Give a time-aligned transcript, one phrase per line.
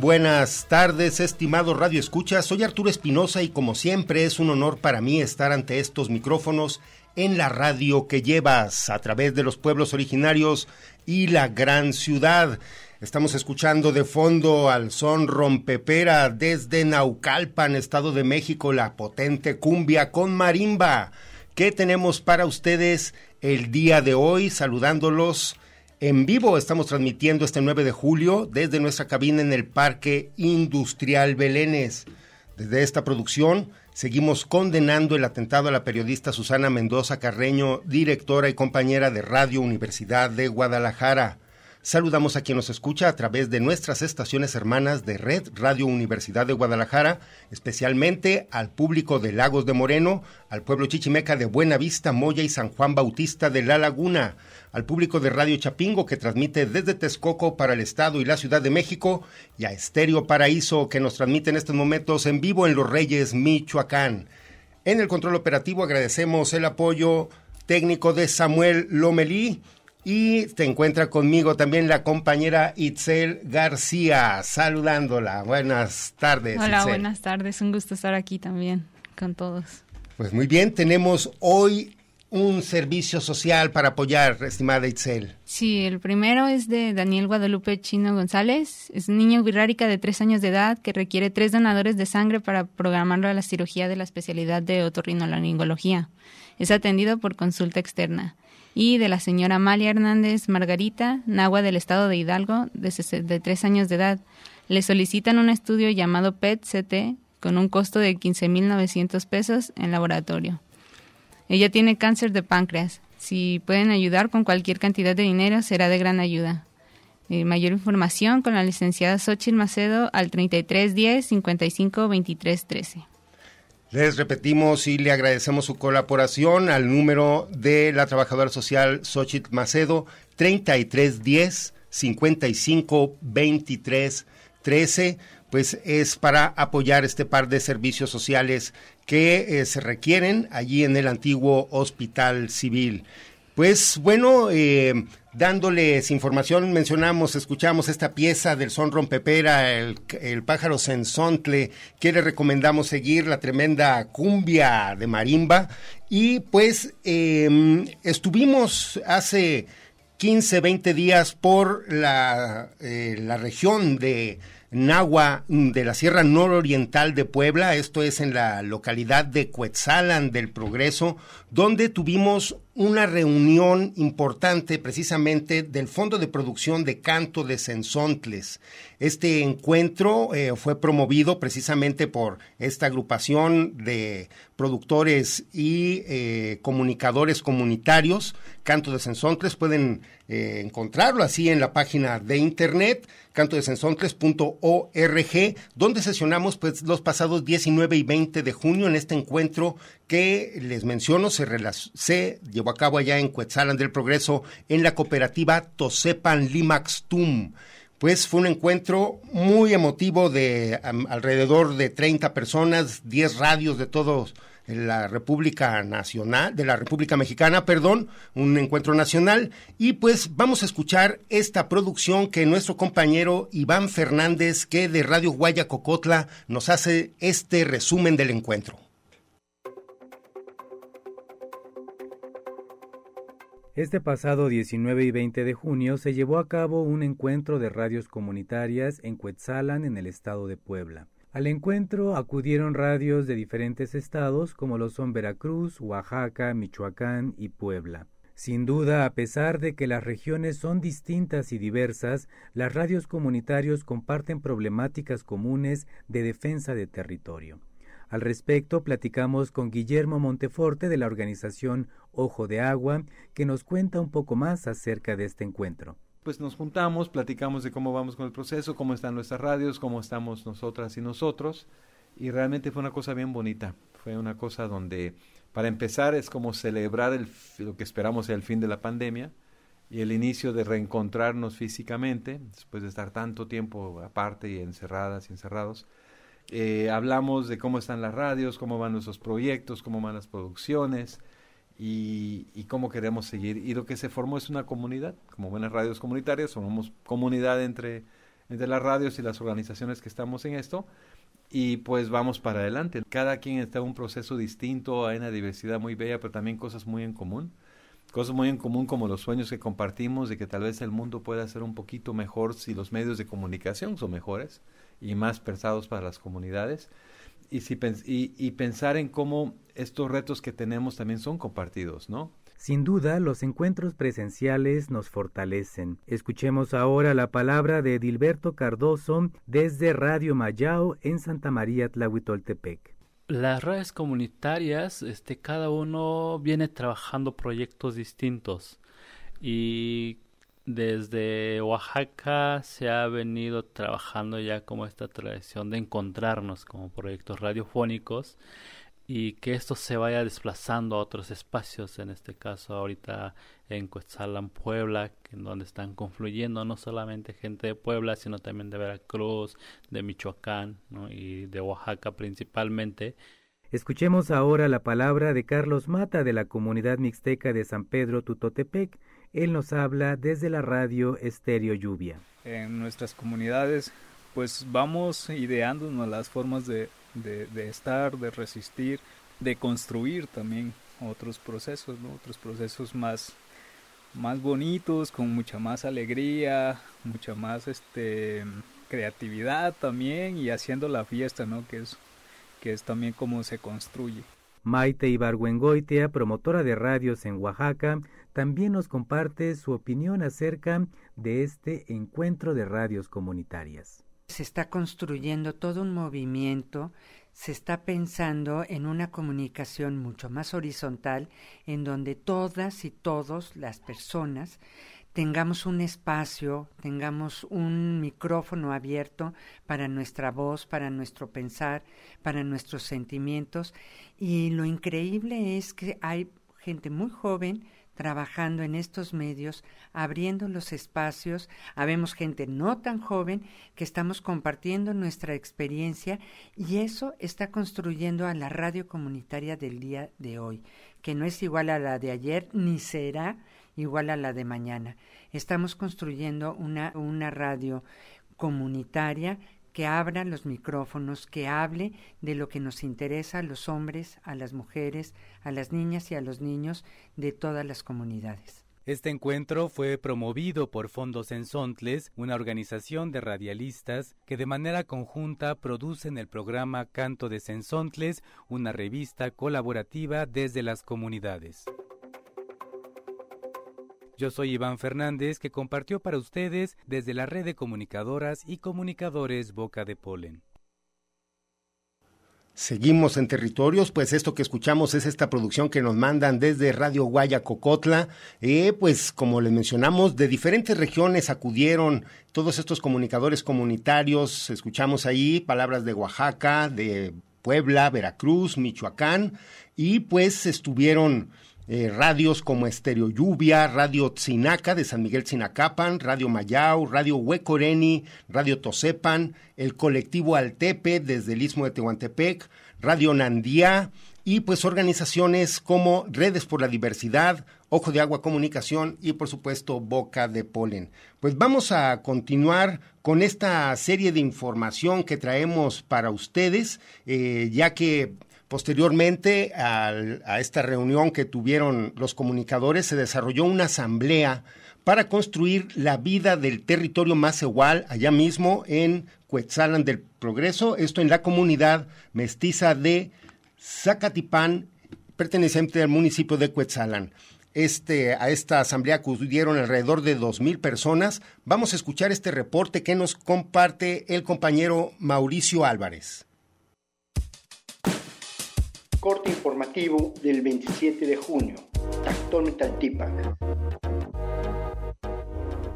[0.00, 2.40] Buenas tardes, estimado Radio Escucha.
[2.40, 6.80] Soy Arturo Espinosa y como siempre es un honor para mí estar ante estos micrófonos
[7.16, 10.68] en la radio que llevas a través de los pueblos originarios
[11.04, 12.58] y la gran ciudad.
[13.02, 20.10] Estamos escuchando de fondo al son rompepera desde Naucalpan, Estado de México, la potente cumbia
[20.12, 21.12] con marimba.
[21.54, 23.12] ¿Qué tenemos para ustedes
[23.42, 24.48] el día de hoy?
[24.48, 25.56] Saludándolos
[26.00, 31.34] en vivo estamos transmitiendo este 9 de julio desde nuestra cabina en el Parque Industrial
[31.34, 32.06] Belénes.
[32.56, 38.54] Desde esta producción seguimos condenando el atentado a la periodista Susana Mendoza Carreño, directora y
[38.54, 41.36] compañera de Radio Universidad de Guadalajara.
[41.82, 46.46] Saludamos a quien nos escucha a través de nuestras estaciones hermanas de Red Radio Universidad
[46.46, 52.12] de Guadalajara, especialmente al público de Lagos de Moreno, al pueblo chichimeca de Buena Vista,
[52.12, 54.36] Moya y San Juan Bautista de La Laguna,
[54.72, 58.60] al público de Radio Chapingo que transmite desde Texcoco para el Estado y la Ciudad
[58.60, 59.22] de México,
[59.56, 63.32] y a Estéreo Paraíso que nos transmite en estos momentos en vivo en Los Reyes,
[63.32, 64.28] Michoacán.
[64.84, 67.30] En el control operativo agradecemos el apoyo
[67.64, 69.62] técnico de Samuel Lomelí
[70.04, 75.42] y se encuentra conmigo también la compañera Itzel García, saludándola.
[75.42, 76.58] Buenas tardes.
[76.58, 77.60] Hola, buenas tardes.
[77.60, 78.86] Un gusto estar aquí también
[79.18, 79.64] con todos.
[80.16, 81.96] Pues muy bien, tenemos hoy
[82.30, 85.34] un servicio social para apoyar, estimada Itzel.
[85.44, 88.90] Sí, el primero es de Daniel Guadalupe Chino González.
[88.94, 92.40] Es un niño birrárica de tres años de edad que requiere tres donadores de sangre
[92.40, 96.08] para programarlo a la cirugía de la especialidad de otorrinolaringología.
[96.58, 98.36] Es atendido por consulta externa.
[98.74, 103.64] Y de la señora Amalia Hernández Margarita, Nagua del estado de Hidalgo, de, de tres
[103.64, 104.20] años de edad.
[104.68, 110.60] Le solicitan un estudio llamado PET-CT con un costo de 15.900 pesos en laboratorio.
[111.48, 113.00] Ella tiene cáncer de páncreas.
[113.18, 116.64] Si pueden ayudar con cualquier cantidad de dinero, será de gran ayuda.
[117.28, 123.09] Eh, mayor información con la licenciada Xochitl Macedo al 3310 55 23 13.
[123.92, 130.06] Les repetimos y le agradecemos su colaboración al número de la trabajadora social Xochitl Macedo
[130.36, 134.26] 3310 55 23
[134.62, 135.18] 13
[135.50, 138.74] pues es para apoyar este par de servicios sociales
[139.06, 143.02] que eh, se requieren allí en el antiguo Hospital Civil.
[143.60, 145.04] Pues bueno, eh,
[145.34, 151.70] dándoles información, mencionamos, escuchamos esta pieza del son rompepera, el, el pájaro sensontle,
[152.00, 155.68] que le recomendamos seguir, la tremenda cumbia de marimba.
[156.08, 159.66] Y pues em, estuvimos hace
[160.16, 164.38] 15, 20 días por la, eh, la región de
[164.70, 170.48] Nahua de la Sierra Nororiental de Puebla, esto es en la localidad de Cuetzalan del
[170.48, 171.16] Progreso,
[171.50, 178.60] donde tuvimos una reunión importante precisamente del Fondo de Producción de Canto de Sensontles.
[179.00, 188.36] Este encuentro eh, fue promovido precisamente por esta agrupación de productores y eh, comunicadores comunitarios.
[188.62, 196.56] Canto de Sensontles pueden eh, encontrarlo así en la página de internet cantodesensontles.org, donde sesionamos
[196.56, 199.76] pues los pasados 19 y 20 de junio en este encuentro
[200.06, 201.46] que les menciono se,
[201.94, 207.54] se a cabo allá en Cuetzalan del Progreso en la cooperativa Tosepan Limaxtum.
[207.96, 214.34] Pues fue un encuentro muy emotivo de alrededor de 30 personas, 10 radios de todos
[214.70, 219.50] la República Nacional, de la República Mexicana, perdón, un encuentro nacional.
[219.78, 225.32] Y pues vamos a escuchar esta producción que nuestro compañero Iván Fernández, que de Radio
[225.32, 228.89] Guayacocotla, nos hace este resumen del encuentro.
[233.80, 238.08] Este pasado 19 y 20 de junio se llevó a cabo un encuentro de radios
[238.08, 241.08] comunitarias en Cuetzalan, en el estado de Puebla.
[241.32, 248.06] Al encuentro acudieron radios de diferentes estados como lo son Veracruz, Oaxaca, Michoacán y Puebla.
[248.34, 253.84] Sin duda, a pesar de que las regiones son distintas y diversas, las radios comunitarios
[253.84, 257.60] comparten problemáticas comunes de defensa de territorio.
[258.10, 264.00] Al respecto, platicamos con Guillermo Monteforte de la organización Ojo de Agua, que nos cuenta
[264.00, 268.26] un poco más acerca de este encuentro pues nos juntamos, platicamos de cómo vamos con
[268.26, 271.66] el proceso, cómo están nuestras radios, cómo estamos nosotras y nosotros.
[272.16, 273.74] Y realmente fue una cosa bien bonita.
[273.94, 275.14] Fue una cosa donde,
[275.52, 277.28] para empezar, es como celebrar el,
[277.58, 279.32] lo que esperamos sea el fin de la pandemia
[279.88, 285.32] y el inicio de reencontrarnos físicamente, después de estar tanto tiempo aparte y encerradas y
[285.32, 285.86] encerrados.
[286.50, 291.20] Eh, hablamos de cómo están las radios, cómo van nuestros proyectos, cómo van las producciones,
[291.82, 293.56] y, cómo queremos seguir.
[293.56, 298.04] Y lo que se formó es una comunidad, como buenas radios comunitarias, somos comunidad entre,
[298.50, 300.86] entre las radios y las organizaciones que estamos en esto,
[301.50, 303.02] y pues vamos para adelante.
[303.08, 306.86] Cada quien está en un proceso distinto, hay una diversidad muy bella, pero también cosas
[306.86, 307.50] muy en común.
[308.12, 311.22] Cosas muy en común como los sueños que compartimos de que tal vez el mundo
[311.22, 314.60] pueda ser un poquito mejor si los medios de comunicación son mejores
[315.00, 316.90] y más pensados para las comunidades
[317.50, 322.32] y, si, y, y pensar en cómo estos retos que tenemos también son compartidos, ¿no?
[322.56, 325.98] Sin duda, los encuentros presenciales nos fortalecen.
[326.06, 332.94] Escuchemos ahora la palabra de Edilberto Cardoso desde Radio Mayao en Santa María Tlahuitoltepec.
[333.28, 338.78] Las redes comunitarias, este, cada uno viene trabajando proyectos distintos
[339.40, 340.18] y
[340.66, 348.38] desde Oaxaca se ha venido trabajando ya como esta tradición de encontrarnos como proyectos radiofónicos
[349.12, 353.34] y que esto se vaya desplazando a otros espacios, en este caso ahorita
[353.68, 358.78] en Cuetzalan, Puebla, en donde están confluyendo no solamente gente de Puebla, sino también de
[358.78, 359.56] Veracruz,
[359.90, 360.78] de Michoacán
[361.10, 363.16] y de Oaxaca principalmente.
[363.72, 368.96] Escuchemos ahora la palabra de Carlos Mata de la comunidad mixteca de San Pedro Tutotepec,
[369.32, 372.18] él nos habla desde la radio Estéreo Lluvia.
[372.44, 373.92] En nuestras comunidades
[374.34, 376.88] pues vamos ideándonos las formas de,
[377.56, 379.00] estar, de resistir,
[379.40, 382.12] de construir también otros procesos, ¿no?
[382.14, 383.32] otros procesos más,
[384.14, 388.44] más bonitos, con mucha más alegría, mucha más este,
[388.88, 391.66] creatividad también y haciendo la fiesta, ¿no?
[391.66, 391.96] que, es,
[392.60, 394.22] que es también como se construye.
[394.62, 398.00] Maite Ibargüengoitia, promotora de radios en Oaxaca,
[398.32, 400.86] también nos comparte su opinión acerca
[401.16, 404.04] de este encuentro de radios comunitarias.
[404.28, 406.92] Se está construyendo todo un movimiento,
[407.32, 411.30] se está pensando en una comunicación mucho más horizontal
[411.66, 414.60] en donde todas y todos las personas
[415.12, 419.34] tengamos un espacio, tengamos un micrófono abierto
[419.66, 421.82] para nuestra voz, para nuestro pensar,
[422.22, 423.74] para nuestros sentimientos.
[424.18, 427.64] Y lo increíble es que hay gente muy joven
[427.94, 429.62] trabajando en estos medios,
[429.92, 431.50] abriendo los espacios.
[431.74, 433.42] Habemos gente no tan joven
[433.74, 436.18] que estamos compartiendo nuestra experiencia
[436.56, 440.62] y eso está construyendo a la radio comunitaria del día de hoy,
[441.02, 443.36] que no es igual a la de ayer ni será
[443.76, 444.96] igual a la de mañana.
[445.32, 447.84] Estamos construyendo una, una radio
[448.36, 449.38] comunitaria
[449.72, 454.34] que abra los micrófonos, que hable de lo que nos interesa a los hombres, a
[454.34, 456.84] las mujeres, a las niñas y a los niños
[457.16, 458.64] de todas las comunidades.
[458.86, 465.54] Este encuentro fue promovido por Fondos Ensontles, una organización de radialistas que de manera conjunta
[465.54, 471.66] producen el programa Canto de Sensontles, una revista colaborativa desde las comunidades.
[474.20, 479.54] Yo soy Iván Fernández que compartió para ustedes desde la red de comunicadoras y comunicadores
[479.54, 480.42] Boca de Polen.
[482.52, 487.04] Seguimos en territorios, pues esto que escuchamos es esta producción que nos mandan desde Radio
[487.04, 488.08] Guaya Cocotla.
[488.42, 494.50] Eh, pues como les mencionamos, de diferentes regiones acudieron todos estos comunicadores comunitarios.
[494.50, 499.38] Escuchamos ahí palabras de Oaxaca, de Puebla, Veracruz, Michoacán,
[499.76, 501.30] y pues estuvieron
[501.72, 508.06] eh, radios como Estéreo Lluvia, Radio Tzinaca de San Miguel Tzinacapan, Radio Mayau, Radio Huecoreni,
[508.28, 512.50] Radio Tosepan, el colectivo Altepe desde el Istmo de Tehuantepec,
[512.80, 513.92] Radio Nandía
[514.24, 519.78] y pues organizaciones como Redes por la Diversidad, Ojo de Agua Comunicación y por supuesto
[519.78, 520.90] Boca de Polen.
[521.20, 527.74] Pues vamos a continuar con esta serie de información que traemos para ustedes, eh, ya
[527.74, 528.16] que
[528.50, 534.42] Posteriormente a esta reunión que tuvieron los comunicadores, se desarrolló una asamblea
[534.82, 541.00] para construir la vida del territorio más igual allá mismo en Cuetzalan del Progreso, esto
[541.00, 543.12] en la comunidad mestiza de
[543.56, 544.66] Zacatipán,
[545.14, 547.14] perteneciente al municipio de Cuetzalan.
[547.54, 551.22] Este, a esta asamblea acudieron alrededor de dos mil personas.
[551.44, 556.26] Vamos a escuchar este reporte que nos comparte el compañero Mauricio Álvarez
[559.00, 561.54] corte informativo del 27 de junio.
[562.04, 563.34] Tactón Taltipac.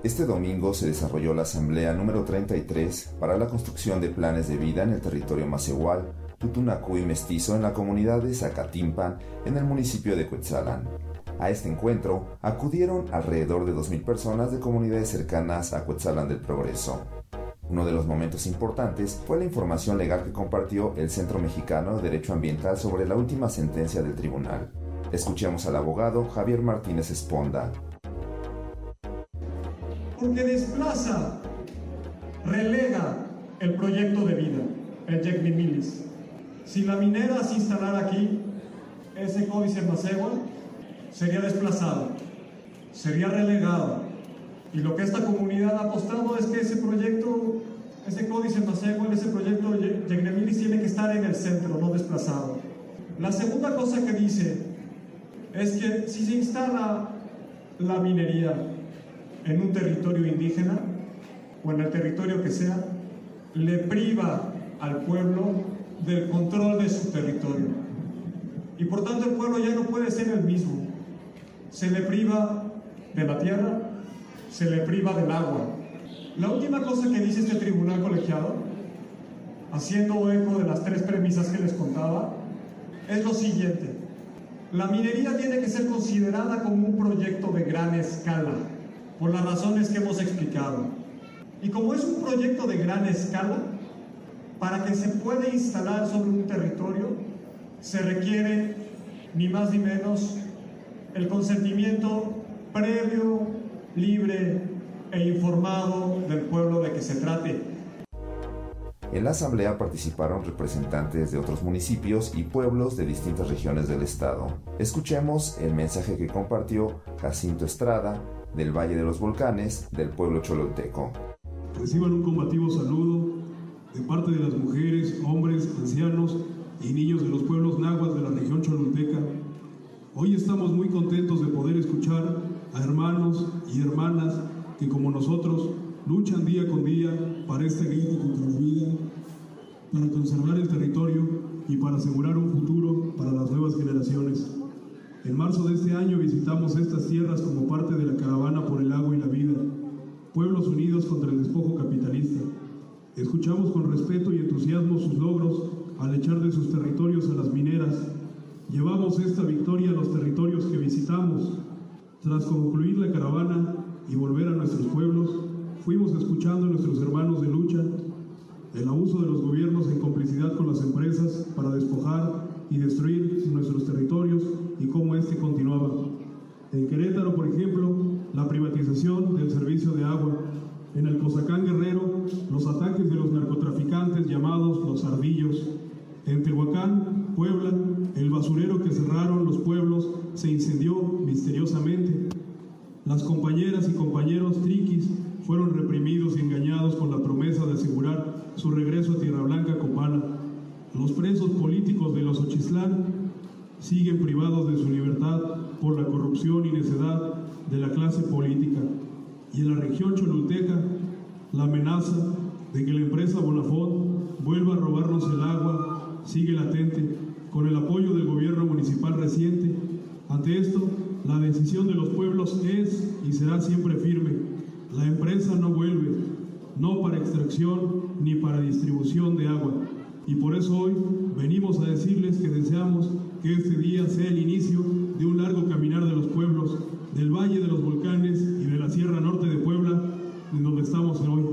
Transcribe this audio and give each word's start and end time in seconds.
Este 0.02 0.26
domingo 0.26 0.75
se 0.75 0.88
desarrolló 0.88 1.33
la 1.33 1.43
asamblea 1.43 1.95
número 1.95 2.25
33 2.25 3.14
para 3.19 3.38
la 3.38 3.47
construcción 3.47 4.02
de 4.02 4.11
planes 4.11 4.49
de 4.49 4.59
vida 4.59 4.83
en 4.83 4.90
el 4.90 5.00
territorio 5.00 5.47
Macehual, 5.47 6.12
Tutunacu 6.37 6.99
y 6.99 7.07
Mestizo 7.07 7.57
en 7.57 7.62
la 7.62 7.73
comunidad 7.73 8.21
de 8.21 8.35
Zacatimpan, 8.35 9.19
en 9.47 9.57
el 9.57 9.64
municipio 9.64 10.14
de 10.16 10.26
Cuetzalan. 10.26 10.87
A 11.38 11.49
este 11.49 11.71
encuentro 11.71 12.37
acudieron 12.43 13.07
alrededor 13.11 13.64
de 13.64 13.73
2.000 13.73 14.04
personas 14.04 14.52
de 14.52 14.61
comunidades 14.61 15.09
cercanas 15.09 15.73
a 15.73 15.87
Cuetzalan 15.87 16.28
del 16.28 16.40
Progreso. 16.40 17.07
Uno 17.71 17.87
de 17.87 17.92
los 17.92 18.06
momentos 18.06 18.47
importantes 18.47 19.23
fue 19.26 19.38
la 19.38 19.44
información 19.44 19.97
legal 19.97 20.23
que 20.25 20.33
compartió 20.33 20.92
el 20.97 21.09
Centro 21.09 21.38
Mexicano 21.38 21.97
de 21.97 22.02
Derecho 22.02 22.35
Ambiental 22.35 22.76
sobre 22.76 23.06
la 23.06 23.16
última 23.16 23.49
sentencia 23.49 24.02
del 24.02 24.14
tribunal. 24.14 24.71
Escuchemos 25.12 25.66
al 25.66 25.76
abogado 25.76 26.28
Javier 26.28 26.61
Martínez 26.61 27.11
Esponda. 27.11 27.73
Porque 30.21 30.44
desplaza, 30.44 31.40
relega 32.44 33.16
el 33.61 33.75
proyecto 33.75 34.26
de 34.26 34.35
vida, 34.35 34.62
el 35.06 35.23
Jack 35.23 35.40
Milis. 35.42 36.04
Si 36.66 36.83
la 36.83 36.97
minera 36.97 37.42
se 37.42 37.54
instalara 37.54 38.00
aquí, 38.00 38.40
ese 39.16 39.49
códice 39.49 39.83
Macegua 39.83 40.33
sería 41.12 41.40
desplazado, 41.40 42.09
sería 42.92 43.28
relegado, 43.28 44.04
y 44.75 44.78
lo 44.81 44.97
que 44.97 45.04
esta 45.04 45.25
comunidad 45.25 45.76
ha 45.76 45.88
apostado 45.88 46.37
es 46.37 46.47
que 46.47 46.61
ese 46.61 46.78
proyecto, 46.78 47.62
ese 48.09 48.28
códice 48.28 48.61
Masegual, 48.61 49.12
ese 49.12 49.28
proyecto 49.28 49.73
Yegnemilis 49.78 50.59
tiene 50.59 50.81
que 50.81 50.87
estar 50.87 51.16
en 51.16 51.25
el 51.25 51.35
centro, 51.37 51.78
no 51.81 51.93
desplazado. 51.93 52.59
La 53.21 53.31
segunda 53.31 53.76
cosa 53.76 54.04
que 54.04 54.12
dice 54.12 54.66
es 55.54 55.73
que 55.73 56.09
si 56.09 56.26
se 56.26 56.35
instala 56.35 57.11
la 57.78 58.00
minería 58.00 58.52
en 59.45 59.61
un 59.61 59.73
territorio 59.73 60.26
indígena 60.26 60.81
o 61.62 61.71
en 61.71 61.81
el 61.81 61.90
territorio 61.90 62.43
que 62.43 62.50
sea, 62.50 62.76
le 63.54 63.78
priva 63.78 64.52
al 64.81 65.02
pueblo 65.02 65.52
del 66.04 66.28
control 66.31 66.83
de 66.83 66.88
su 66.88 67.12
territorio. 67.12 67.69
Y 68.76 68.87
por 68.87 69.04
tanto 69.04 69.28
el 69.28 69.37
pueblo 69.37 69.61
ya 69.61 69.73
no 69.73 69.83
puede 69.83 70.11
ser 70.11 70.28
el 70.31 70.43
mismo. 70.43 70.88
Se 71.71 71.88
le 71.93 72.00
priva 72.00 72.73
de 73.14 73.25
la 73.25 73.38
tierra, 73.38 73.84
se 74.55 74.71
le 74.71 74.83
priva 74.83 75.13
del 75.15 75.33
agua. 75.33 75.67
La 76.39 76.49
última 76.49 76.81
cosa 76.83 77.11
que 77.11 77.19
dice 77.19 77.41
este 77.41 77.57
tribunal 77.57 78.01
colegiado, 78.01 78.55
haciendo 79.73 80.31
eco 80.31 80.59
de 80.59 80.65
las 80.65 80.85
tres 80.85 81.03
premisas 81.03 81.49
que 81.49 81.61
les 81.61 81.73
contaba, 81.73 82.35
es 83.09 83.25
lo 83.25 83.35
siguiente. 83.35 83.91
La 84.71 84.87
minería 84.87 85.37
tiene 85.37 85.59
que 85.59 85.69
ser 85.69 85.89
considerada 85.89 86.63
como 86.63 86.87
un 86.87 86.97
proyecto 86.97 87.49
de 87.49 87.65
gran 87.65 87.97
escala, 87.97 88.53
por 89.19 89.33
las 89.33 89.45
razones 89.45 89.89
que 89.89 89.99
hemos 89.99 90.21
explicado. 90.21 90.87
Y 91.61 91.71
como 91.71 91.93
es 91.93 92.05
un 92.05 92.23
proyecto 92.23 92.69
de 92.69 92.77
gran 92.77 93.07
escala, 93.07 93.59
para 94.61 94.85
que 94.85 94.95
se 94.95 95.09
pueda 95.09 95.49
instalar 95.49 96.07
sobre 96.07 96.31
un 96.31 96.47
territorio, 96.47 97.09
se 97.81 97.99
requiere 97.99 98.77
ni 99.35 99.49
más 99.49 99.73
ni 99.73 99.79
menos 99.79 100.37
el 101.15 101.27
consentimiento 101.27 102.35
previo 102.73 103.54
libre 103.97 104.61
e 105.13 105.29
informado 105.29 106.21
del 106.29 106.41
pueblo 106.43 106.81
de 106.81 106.93
que 106.93 107.01
se 107.01 107.17
trate. 107.21 107.61
En 109.13 109.23
la 109.23 109.31
asamblea 109.31 109.79
participaron 109.79 110.45
representantes 110.45 111.31
de 111.31 111.39
otros 111.39 111.63
municipios 111.63 112.33
y 112.37 112.43
pueblos 112.43 112.97
de 112.97 113.07
distintas 113.07 113.49
regiones 113.49 113.87
del 113.87 114.03
estado. 114.03 114.49
Escuchemos 114.81 115.59
el 115.61 115.73
mensaje 115.73 116.17
que 116.17 116.27
compartió 116.27 117.01
Jacinto 117.21 117.65
Estrada 117.65 118.21
del 118.57 118.77
Valle 118.77 118.97
de 118.97 119.05
los 119.05 119.21
Volcanes 119.21 119.89
del 119.93 120.09
pueblo 120.09 120.43
chololteco. 120.43 121.13
Reciban 121.79 122.13
un 122.13 122.23
combativo 122.25 122.69
saludo 122.71 123.35
de 123.95 124.01
parte 124.01 124.33
de 124.33 124.41
las 124.41 124.55
mujeres, 124.55 125.21
hombres, 125.25 125.69
ancianos 125.79 126.37
y 126.81 126.93
niños 126.93 127.23
de 127.23 127.29
los 127.29 127.45
pueblos 127.45 127.79
nahuas 127.79 128.17
de 128.17 128.23
la 128.23 128.31
región 128.31 128.61
cholulteca. 128.63 129.19
Hoy 130.17 130.35
estamos 130.35 130.73
muy 130.73 130.89
contentos 130.89 131.41
de 131.41 131.53
poder 131.53 131.77
escuchar 131.77 132.54
a 132.75 132.83
hermanos 132.83 133.47
y 133.73 133.81
hermanas 133.81 134.40
que 134.78 134.88
como 134.88 135.11
nosotros 135.11 135.71
luchan 136.07 136.45
día 136.45 136.69
con 136.69 136.85
día 136.85 137.45
para 137.47 137.64
esta 137.64 137.85
guerra 137.85 138.19
contra 138.19 138.47
la 138.50 138.59
vida, 138.59 138.93
para 139.93 140.09
conservar 140.11 140.59
el 140.59 140.69
territorio 140.69 141.28
y 141.69 141.76
para 141.76 141.97
asegurar 141.97 142.37
un 142.37 142.50
futuro 142.50 143.14
para 143.16 143.33
las 143.33 143.50
nuevas 143.50 143.76
generaciones. 143.76 144.54
En 145.25 145.37
marzo 145.37 145.64
de 145.64 145.75
este 145.75 145.93
año 145.93 146.19
visitamos 146.19 146.76
estas 146.76 147.09
tierras 147.09 147.40
como 147.40 147.66
parte 147.66 147.95
de 147.95 148.04
la 148.04 148.16
caravana 148.16 148.66
por 148.66 148.83
el 148.83 148.93
agua 148.93 149.16
y 149.16 149.21
la 149.21 149.26
vida, 149.26 149.54
pueblos 150.35 150.66
unidos 150.66 151.07
contra 151.07 151.31
el 151.31 151.38
despojo 151.38 151.76
capitalista. 151.76 152.40
Escuchamos 153.16 153.71
con 153.71 153.90
respeto 153.90 154.33
y 154.33 154.38
entusiasmo 154.38 154.99
sus 154.99 155.14
logros 155.14 155.71
al 155.99 156.14
echar 156.14 156.40
de 156.40 156.50
sus 156.50 156.71
territorios 156.71 157.31
a 157.31 157.35
las 157.35 157.52
mineras. 157.52 158.09
Llevamos 158.69 159.19
esta 159.21 159.45
victoria 159.45 159.90
a 159.90 159.95
los 159.95 160.11
territorios 160.11 160.66
que 160.66 160.76
visitamos. 160.76 161.59
Tras 162.25 162.47
concluir 162.47 162.97
la 162.97 163.12
caravana 163.12 163.85
y 164.09 164.16
volver 164.16 164.49
a 164.49 164.52
nuestros 164.52 164.87
pueblos, 164.87 165.31
fuimos 165.85 166.14
escuchando 166.14 166.64
a 166.64 166.71
nuestros 166.71 166.99
hermanos 167.02 167.43
de 167.43 167.49
lucha 167.49 167.85
el 168.75 168.88
abuso 168.88 169.21
de 169.21 169.26
los 169.26 169.43
gobiernos 169.43 169.88
en 169.88 170.00
complicidad 170.00 170.57
con 170.57 170.69
las 170.69 170.81
empresas 170.81 171.47
para 171.54 171.75
despojar 171.75 172.49
y 172.71 172.78
destruir 172.78 173.47
nuestros 173.52 173.85
territorios 173.85 174.43
y 174.81 174.87
cómo 174.87 175.14
este 175.16 175.37
continuaba. 175.37 175.90
En 176.73 176.88
Querétaro, 176.88 177.35
por 177.35 177.47
ejemplo, 177.47 177.95
la 178.33 178.49
privatización 178.49 179.37
del 179.37 179.50
servicio 179.50 179.93
de 179.93 180.04
agua. 180.04 180.35
En 180.95 181.07
el 181.07 181.19
Cozacán 181.19 181.66
Guerrero, 181.66 182.25
los 182.50 182.66
ataques 182.66 183.11
de 183.11 183.16
los 183.16 183.31
narcotraficantes 183.33 184.26
llamados 184.26 184.78
los 184.78 185.04
ardillos. 185.04 185.69
En 186.25 186.43
Tehuacán, 186.43 187.24
Puebla, 187.35 187.71
el 188.17 188.31
basurero 188.31 188.83
que 188.83 188.91
cerraron 188.91 189.45
los 189.45 189.59
pueblos 189.59 190.09
se 190.35 190.50
incendió 190.50 191.03
misteriosamente. 191.03 192.29
Las 193.05 193.23
compañeras 193.23 193.88
y 193.88 193.95
compañeros 193.95 194.61
triquis 194.62 195.09
fueron 195.47 195.75
reprimidos 195.75 196.37
y 196.37 196.41
engañados 196.41 196.97
con 196.97 197.11
la 197.11 197.23
promesa 197.23 197.67
de 197.67 197.75
asegurar 197.75 198.53
su 198.57 198.71
regreso 198.71 199.12
a 199.12 199.19
Tierra 199.19 199.43
Blanca 199.43 199.79
Copala. 199.79 200.38
Los 200.95 201.12
presos 201.12 201.50
políticos 201.50 202.14
de 202.14 202.23
los 202.23 202.41
Ochislán 202.41 203.05
siguen 203.79 204.21
privados 204.21 204.71
de 204.71 204.79
su 204.79 204.88
libertad 204.88 205.41
por 205.81 206.00
la 206.00 206.07
corrupción 206.07 206.64
y 206.67 206.73
necedad 206.73 207.35
de 207.71 207.76
la 207.79 207.91
clase 207.91 208.23
política. 208.23 208.81
Y 209.53 209.61
en 209.61 209.75
la 209.75 209.81
región 209.81 210.14
cholulteca, 210.14 210.81
la 211.53 211.64
amenaza 211.64 212.35
de 212.73 212.85
que 212.85 212.93
la 212.93 213.00
empresa 213.00 213.41
Bonafont 213.41 214.43
vuelva 214.43 214.75
a 214.75 214.79
robarnos 214.79 215.31
el 215.31 215.41
agua 215.43 216.21
sigue 216.25 216.53
latente, 216.53 217.19
con 217.55 217.69
el 217.69 217.77
apoyo 217.77 218.15
del 218.15 218.27
gobierno 218.27 218.67
municipal 218.67 219.15
reciente. 219.15 219.73
Ante 220.29 220.59
esto, 220.59 220.91
la 221.25 221.39
decisión 221.39 221.87
de 221.87 221.95
los 221.95 222.09
pueblos 222.09 222.61
es 222.65 223.15
y 223.25 223.33
será 223.33 223.61
siempre 223.61 223.95
firme. 223.95 224.33
La 224.93 225.07
empresa 225.07 225.55
no 225.55 225.71
vuelve, 225.71 226.17
no 226.81 227.01
para 227.01 227.17
extracción 227.17 228.07
ni 228.21 228.35
para 228.35 228.61
distribución 228.61 229.37
de 229.37 229.47
agua. 229.47 229.73
Y 230.27 230.35
por 230.35 230.57
eso 230.57 230.77
hoy 230.77 230.95
venimos 231.37 231.79
a 231.79 231.85
decirles 231.85 232.39
que 232.39 232.49
deseamos 232.49 233.09
que 233.41 233.53
este 233.53 233.79
día 233.79 234.09
sea 234.09 234.27
el 234.27 234.39
inicio 234.39 234.81
de 235.17 235.25
un 235.25 235.41
largo 235.41 235.69
caminar 235.69 236.05
de 236.05 236.17
los 236.17 236.27
pueblos 236.27 236.77
del 237.15 237.31
Valle 237.31 237.61
de 237.61 237.69
los 237.69 237.85
Volcanes 237.85 238.41
y 238.41 238.65
de 238.65 238.79
la 238.81 238.89
Sierra 238.89 239.21
Norte 239.21 239.47
de 239.47 239.59
Puebla, 239.59 240.03
en 240.53 240.65
donde 240.65 240.83
estamos 240.83 241.21
hoy, 241.21 241.45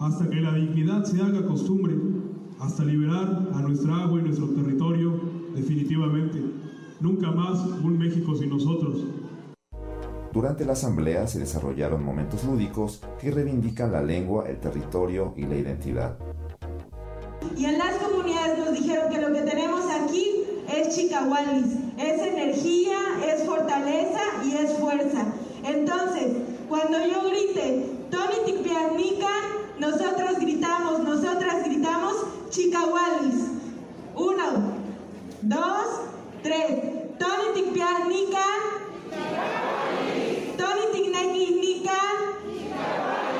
hasta 0.00 0.28
que 0.28 0.40
la 0.40 0.56
dignidad 0.56 1.04
se 1.04 1.22
haga 1.22 1.46
costumbre, 1.46 1.94
hasta 2.62 2.84
liberar 2.84 3.48
a 3.54 3.60
nuestra 3.60 4.04
agua 4.04 4.20
y 4.20 4.22
nuestro 4.22 4.48
territorio 4.50 5.20
definitivamente. 5.54 6.40
Nunca 7.00 7.32
más 7.32 7.58
un 7.82 7.98
México 7.98 8.36
sin 8.36 8.50
nosotros. 8.50 9.04
Durante 10.32 10.64
la 10.64 10.72
asamblea 10.72 11.26
se 11.26 11.40
desarrollaron 11.40 12.04
momentos 12.04 12.44
lúdicos 12.44 13.00
que 13.20 13.32
reivindican 13.32 13.90
la 13.92 14.02
lengua, 14.02 14.48
el 14.48 14.58
territorio 14.60 15.34
y 15.36 15.42
la 15.42 15.56
identidad. 15.56 16.16
Y 17.56 17.64
en 17.64 17.78
las 17.78 17.96
comunidades 17.96 18.58
nos 18.58 18.72
dijeron 18.72 19.10
que 19.10 19.20
lo 19.20 19.32
que 19.32 19.42
tenemos 19.42 19.82
aquí 19.90 20.44
es 20.72 20.94
chicahualis, 20.94 21.74
es 21.98 22.22
energía, 22.22 22.98
es 23.26 23.44
fortaleza 23.44 24.20
y 24.44 24.52
es 24.52 24.72
fuerza. 24.78 25.26
Entonces, 25.64 26.36
cuando 26.68 26.98
yo 26.98 27.28
grite 27.28 27.90
Tony 28.10 28.46
Tikpianica, 28.46 29.28
nosotros 29.82 30.38
gritamos, 30.38 31.00
nosotras 31.00 31.64
gritamos 31.64 32.14
chicahualis. 32.50 33.34
Uno, 34.14 34.76
dos, 35.42 35.86
tres. 36.44 37.18
Tony 37.18 37.52
Tikpianica. 37.54 38.44
Tony 40.56 40.84
Tikneknika. 40.92 41.98
Tony 42.46 43.31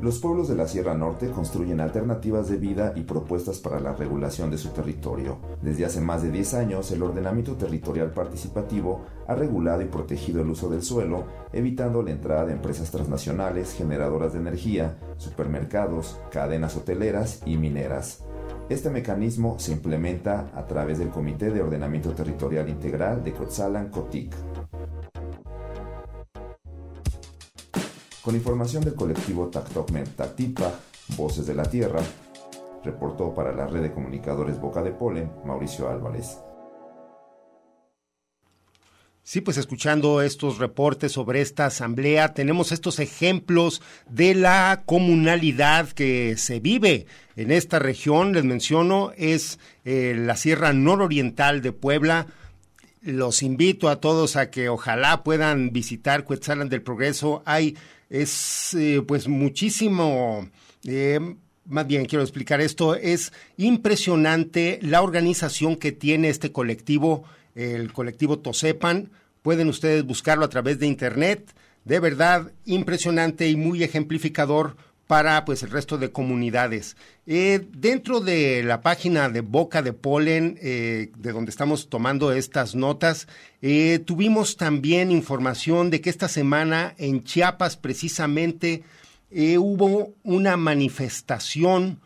Los 0.00 0.20
pueblos 0.20 0.46
de 0.46 0.54
la 0.54 0.68
Sierra 0.68 0.94
Norte 0.94 1.28
construyen 1.28 1.80
alternativas 1.80 2.48
de 2.48 2.56
vida 2.56 2.92
y 2.94 3.02
propuestas 3.02 3.58
para 3.58 3.80
la 3.80 3.94
regulación 3.94 4.48
de 4.48 4.56
su 4.56 4.68
territorio. 4.68 5.38
Desde 5.60 5.84
hace 5.86 6.00
más 6.00 6.22
de 6.22 6.30
10 6.30 6.54
años, 6.54 6.92
el 6.92 7.02
ordenamiento 7.02 7.56
territorial 7.56 8.12
participativo 8.12 9.00
ha 9.26 9.34
regulado 9.34 9.82
y 9.82 9.86
protegido 9.86 10.40
el 10.40 10.50
uso 10.50 10.70
del 10.70 10.84
suelo, 10.84 11.24
evitando 11.52 12.00
la 12.02 12.12
entrada 12.12 12.46
de 12.46 12.52
empresas 12.52 12.92
transnacionales, 12.92 13.74
generadoras 13.74 14.34
de 14.34 14.38
energía, 14.38 14.98
supermercados, 15.16 16.20
cadenas 16.30 16.76
hoteleras 16.76 17.42
y 17.44 17.56
mineras. 17.56 18.22
Este 18.68 18.90
mecanismo 18.90 19.58
se 19.58 19.72
implementa 19.72 20.50
a 20.54 20.66
través 20.66 20.98
del 20.98 21.08
Comité 21.08 21.50
de 21.50 21.62
Ordenamiento 21.62 22.12
Territorial 22.12 22.68
Integral 22.68 23.24
de 23.24 23.32
Coetzalan 23.32 23.88
Con 28.28 28.36
información 28.36 28.84
del 28.84 28.94
colectivo 28.94 29.48
Tactocmen 29.48 30.04
Tactipa, 30.14 30.70
Voces 31.16 31.46
de 31.46 31.54
la 31.54 31.62
Tierra, 31.62 32.02
reportó 32.84 33.34
para 33.34 33.54
la 33.54 33.66
red 33.66 33.80
de 33.80 33.90
comunicadores 33.90 34.60
Boca 34.60 34.82
de 34.82 34.90
Polen 34.90 35.32
Mauricio 35.46 35.88
Álvarez. 35.88 36.36
Sí, 39.22 39.40
pues 39.40 39.56
escuchando 39.56 40.20
estos 40.20 40.58
reportes 40.58 41.12
sobre 41.12 41.40
esta 41.40 41.64
asamblea, 41.64 42.34
tenemos 42.34 42.70
estos 42.70 42.98
ejemplos 42.98 43.80
de 44.10 44.34
la 44.34 44.82
comunalidad 44.84 45.88
que 45.88 46.36
se 46.36 46.60
vive 46.60 47.06
en 47.34 47.50
esta 47.50 47.78
región. 47.78 48.34
Les 48.34 48.44
menciono, 48.44 49.12
es 49.16 49.58
eh, 49.86 50.14
la 50.14 50.36
Sierra 50.36 50.74
Nororiental 50.74 51.62
de 51.62 51.72
Puebla. 51.72 52.26
Los 53.00 53.42
invito 53.42 53.88
a 53.88 54.00
todos 54.02 54.36
a 54.36 54.50
que 54.50 54.68
ojalá 54.68 55.22
puedan 55.22 55.72
visitar 55.72 56.24
Cuetzalan 56.24 56.68
del 56.68 56.82
Progreso. 56.82 57.42
Hay 57.46 57.74
es 58.10 58.74
eh, 58.74 59.02
pues 59.06 59.28
muchísimo, 59.28 60.48
eh, 60.84 61.20
más 61.64 61.86
bien 61.86 62.06
quiero 62.06 62.22
explicar 62.22 62.60
esto, 62.60 62.94
es 62.94 63.32
impresionante 63.56 64.78
la 64.82 65.02
organización 65.02 65.76
que 65.76 65.92
tiene 65.92 66.28
este 66.28 66.52
colectivo, 66.52 67.24
el 67.54 67.92
colectivo 67.92 68.38
Tosepan, 68.38 69.10
pueden 69.42 69.68
ustedes 69.68 70.04
buscarlo 70.04 70.44
a 70.44 70.50
través 70.50 70.78
de 70.78 70.86
internet, 70.86 71.54
de 71.84 72.00
verdad 72.00 72.52
impresionante 72.64 73.48
y 73.48 73.56
muy 73.56 73.82
ejemplificador 73.82 74.76
para 75.08 75.46
pues 75.46 75.62
el 75.62 75.70
resto 75.70 75.96
de 75.98 76.12
comunidades. 76.12 76.96
Eh, 77.26 77.66
dentro 77.72 78.20
de 78.20 78.62
la 78.62 78.82
página 78.82 79.30
de 79.30 79.40
Boca 79.40 79.82
de 79.82 79.94
Polen, 79.94 80.58
eh, 80.60 81.10
de 81.16 81.32
donde 81.32 81.50
estamos 81.50 81.88
tomando 81.88 82.30
estas 82.30 82.74
notas, 82.74 83.26
eh, 83.62 84.00
tuvimos 84.04 84.58
también 84.58 85.10
información 85.10 85.88
de 85.90 86.02
que 86.02 86.10
esta 86.10 86.28
semana 86.28 86.94
en 86.98 87.24
Chiapas 87.24 87.76
precisamente 87.76 88.84
hubo 89.58 90.14
una 90.22 90.56
manifestación 90.56 92.00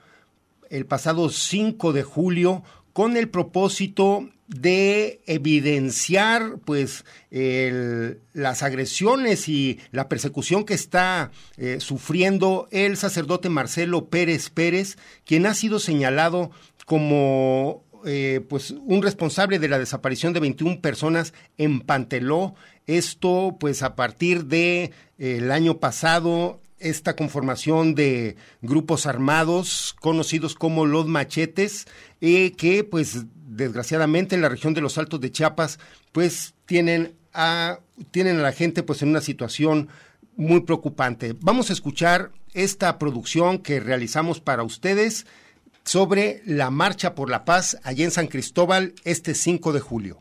el 0.71 0.87
pasado 0.87 1.29
5 1.29 1.93
de 1.93 2.03
julio 2.03 2.65
con 2.93 3.17
el 3.17 3.29
propósito 3.29 4.29
de 4.53 5.23
evidenciar 5.27 6.59
pues 6.65 7.05
las 7.31 8.63
agresiones 8.63 9.49
y 9.49 9.81
la 9.91 10.09
persecución 10.09 10.65
que 10.65 10.75
está 10.75 11.31
eh, 11.57 11.79
sufriendo 11.81 12.69
el 12.71 12.97
sacerdote 12.97 13.49
Marcelo 13.49 14.09
Pérez 14.09 14.51
Pérez, 14.51 14.97
quien 15.25 15.47
ha 15.47 15.55
sido 15.55 15.79
señalado 15.79 16.51
como 16.85 17.85
eh, 18.05 18.45
pues 18.49 18.73
un 18.73 19.03
responsable 19.03 19.59
de 19.59 19.69
la 19.69 19.79
desaparición 19.79 20.33
de 20.33 20.41
21 20.41 20.81
personas 20.81 21.33
en 21.57 21.81
Panteló. 21.81 22.55
Esto, 22.87 23.57
pues 23.59 23.83
a 23.83 23.95
partir 23.95 24.47
de 24.47 24.85
eh, 25.19 25.37
el 25.39 25.51
año 25.53 25.79
pasado, 25.79 26.61
esta 26.79 27.15
conformación 27.15 27.95
de 27.95 28.37
grupos 28.61 29.07
armados 29.07 29.95
conocidos 30.01 30.57
como 30.57 30.85
los 30.85 31.07
machetes, 31.07 31.87
que 32.21 32.87
pues 32.91 33.25
desgraciadamente 33.57 34.35
en 34.35 34.43
la 34.43 34.49
región 34.49 34.75
de 34.75 34.81
los 34.81 34.99
Altos 34.99 35.21
de 35.21 35.31
Chiapas, 35.31 35.79
pues 36.13 36.55
tienen 36.67 37.15
a, 37.33 37.81
tienen 38.11 38.39
a 38.39 38.43
la 38.43 38.53
gente 38.53 38.83
pues 38.83 39.03
en 39.03 39.11
una 39.11 39.21
situación 39.21 39.89
muy 40.37 40.61
preocupante. 40.61 41.35
Vamos 41.41 41.71
a 41.71 41.73
escuchar 41.73 42.31
esta 42.55 42.99
producción 42.99 43.59
que 43.59 43.81
realizamos 43.81 44.41
para 44.41 44.63
ustedes 44.63 45.27
sobre 45.85 46.43
la 46.45 46.71
Marcha 46.71 47.15
por 47.15 47.31
la 47.31 47.45
Paz 47.45 47.79
allá 47.83 48.05
en 48.05 48.11
San 48.11 48.29
Cristóbal 48.29 48.95
este 49.05 49.35
5 49.35 49.73
de 49.73 49.81
julio. 49.81 50.19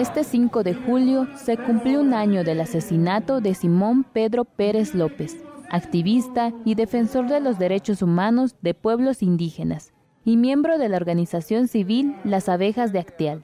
Este 0.00 0.24
5 0.24 0.62
de 0.62 0.72
julio 0.72 1.28
se 1.36 1.58
cumplió 1.58 2.00
un 2.00 2.14
año 2.14 2.42
del 2.42 2.62
asesinato 2.62 3.42
de 3.42 3.52
Simón 3.52 4.02
Pedro 4.02 4.46
Pérez 4.46 4.94
López, 4.94 5.44
activista 5.68 6.54
y 6.64 6.74
defensor 6.74 7.28
de 7.28 7.38
los 7.40 7.58
derechos 7.58 8.00
humanos 8.00 8.56
de 8.62 8.72
pueblos 8.72 9.22
indígenas 9.22 9.92
y 10.24 10.38
miembro 10.38 10.78
de 10.78 10.88
la 10.88 10.96
organización 10.96 11.68
civil 11.68 12.16
Las 12.24 12.48
Abejas 12.48 12.94
de 12.94 13.00
Acteal. 13.00 13.42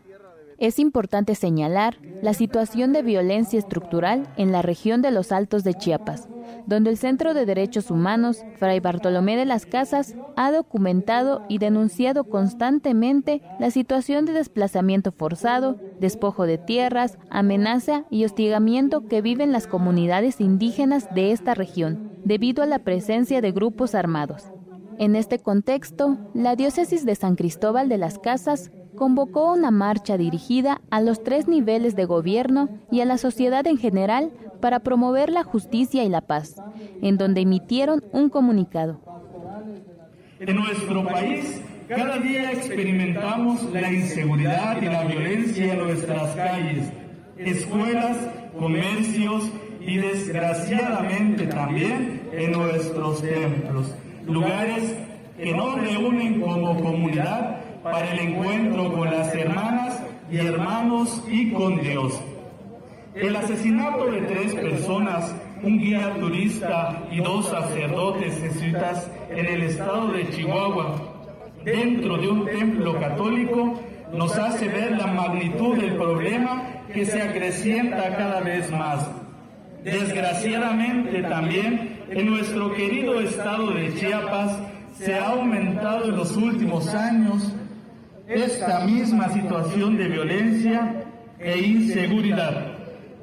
Es 0.59 0.79
importante 0.79 1.35
señalar 1.35 1.99
la 2.23 2.33
situación 2.33 2.95
de 2.95 3.03
violencia 3.03 3.59
estructural 3.59 4.27
en 4.39 4.53
la 4.53 4.63
región 4.63 5.03
de 5.03 5.11
los 5.11 5.31
Altos 5.31 5.65
de 5.65 5.75
Chiapas, 5.75 6.29
donde 6.67 6.89
el 6.89 6.97
Centro 6.97 7.35
de 7.35 7.45
Derechos 7.45 7.91
Humanos, 7.91 8.43
Fray 8.59 8.81
Bartolomé 8.81 9.37
de 9.37 9.45
las 9.45 9.67
Casas, 9.67 10.15
ha 10.35 10.51
documentado 10.51 11.45
y 11.51 11.59
denunciado 11.59 12.25
constantemente 12.25 13.43
la 13.61 13.71
situación 13.71 14.25
de 14.25 14.33
desplazamiento 14.33 15.13
forzado, 15.13 15.77
despojo 16.01 16.47
de 16.47 16.57
tierras, 16.57 17.19
amenaza 17.29 18.05
y 18.09 18.25
hostigamiento 18.25 19.07
que 19.09 19.21
viven 19.21 19.53
las 19.53 19.67
comunidades 19.67 20.41
indígenas 20.41 21.15
de 21.15 21.33
esta 21.33 21.53
región, 21.53 22.13
debido 22.25 22.63
a 22.63 22.67
la 22.67 22.79
presencia 22.79 23.43
de 23.43 23.53
grupos 23.53 23.95
armados. 23.95 24.56
En 24.99 25.15
este 25.15 25.39
contexto, 25.39 26.17
la 26.33 26.57
diócesis 26.57 27.05
de 27.05 27.15
San 27.15 27.37
Cristóbal 27.37 27.89
de 27.89 27.99
las 27.99 28.19
Casas 28.19 28.71
convocó 28.97 29.53
una 29.53 29.71
marcha 29.71 30.17
dirigida 30.17 30.81
a 30.91 31.03
los 31.03 31.23
tres 31.23 31.49
niveles 31.49 31.97
de 31.97 32.07
gobierno 32.07 32.71
y 32.91 33.01
a 33.01 33.05
la 33.05 33.19
sociedad 33.19 33.67
en 33.67 33.77
general 33.77 34.33
para 34.61 34.81
promover 34.81 35.31
la 35.31 35.43
justicia 35.43 36.03
y 36.03 36.09
la 36.09 36.23
paz, 36.23 36.57
en 37.03 37.19
donde 37.19 37.43
emitieron 37.43 38.03
un 38.13 38.31
comunicado. 38.31 39.01
En 40.41 40.57
nuestro 40.57 41.05
país, 41.05 41.61
cada 41.89 42.19
día 42.19 42.53
experimentamos 42.53 43.63
la 43.73 43.93
inseguridad 43.93 44.81
y 44.81 44.87
la 44.87 45.05
violencia 45.05 45.75
en 45.75 45.79
nuestras 45.79 46.35
calles, 46.35 46.91
escuelas, 47.37 48.17
comercios 48.59 49.45
y 49.81 49.99
desgraciadamente 49.99 51.47
también 51.47 52.23
en 52.33 52.53
nuestros 52.53 53.21
templos, 53.21 53.95
lugares 54.27 54.97
que 55.37 55.53
nos 55.53 55.81
reúnen 55.81 56.41
como 56.41 56.81
comunidad 56.81 57.61
para 57.83 58.11
el 58.13 58.19
encuentro 58.19 58.93
con 58.93 59.11
las 59.11 59.35
hermanas 59.35 60.03
y 60.31 60.39
hermanos 60.39 61.23
y 61.29 61.53
con 61.53 61.81
Dios. 61.81 62.21
El 63.15 63.37
asesinato 63.37 64.07
de 64.11 64.23
tres 64.23 64.55
personas, 64.55 65.35
un 65.63 65.79
guía 65.79 66.15
turista 66.19 67.03
y 67.11 67.21
dos 67.21 67.49
sacerdotes 67.49 68.39
jesuitas 68.41 69.11
en 69.31 69.47
el 69.47 69.63
estado 69.63 70.09
de 70.09 70.29
Chihuahua, 70.31 70.97
dentro 71.65 72.19
de 72.19 72.29
un 72.29 72.45
templo 72.45 72.99
católico, 72.99 73.81
nos 74.13 74.37
hace 74.39 74.69
ver 74.69 74.93
la 74.93 75.07
magnitud 75.07 75.77
del 75.77 75.97
problema 75.97 76.63
que 76.93 77.05
se 77.05 77.23
acrecienta 77.23 78.17
cada 78.17 78.41
vez 78.41 78.71
más. 78.71 79.09
Desgraciadamente 79.83 81.23
también 81.23 81.96
en 82.09 82.27
nuestro 82.27 82.73
querido 82.75 83.21
estado 83.21 83.73
de 83.73 83.95
Chiapas 83.95 84.53
se 84.97 85.15
ha 85.15 85.31
aumentado 85.31 86.05
en 86.05 86.17
los 86.17 86.37
últimos 86.37 86.89
años 86.95 87.53
esta 88.29 88.81
misma 88.81 89.29
situación 89.31 89.97
de 89.97 90.09
violencia 90.09 91.05
e 91.39 91.59
inseguridad. 91.59 92.75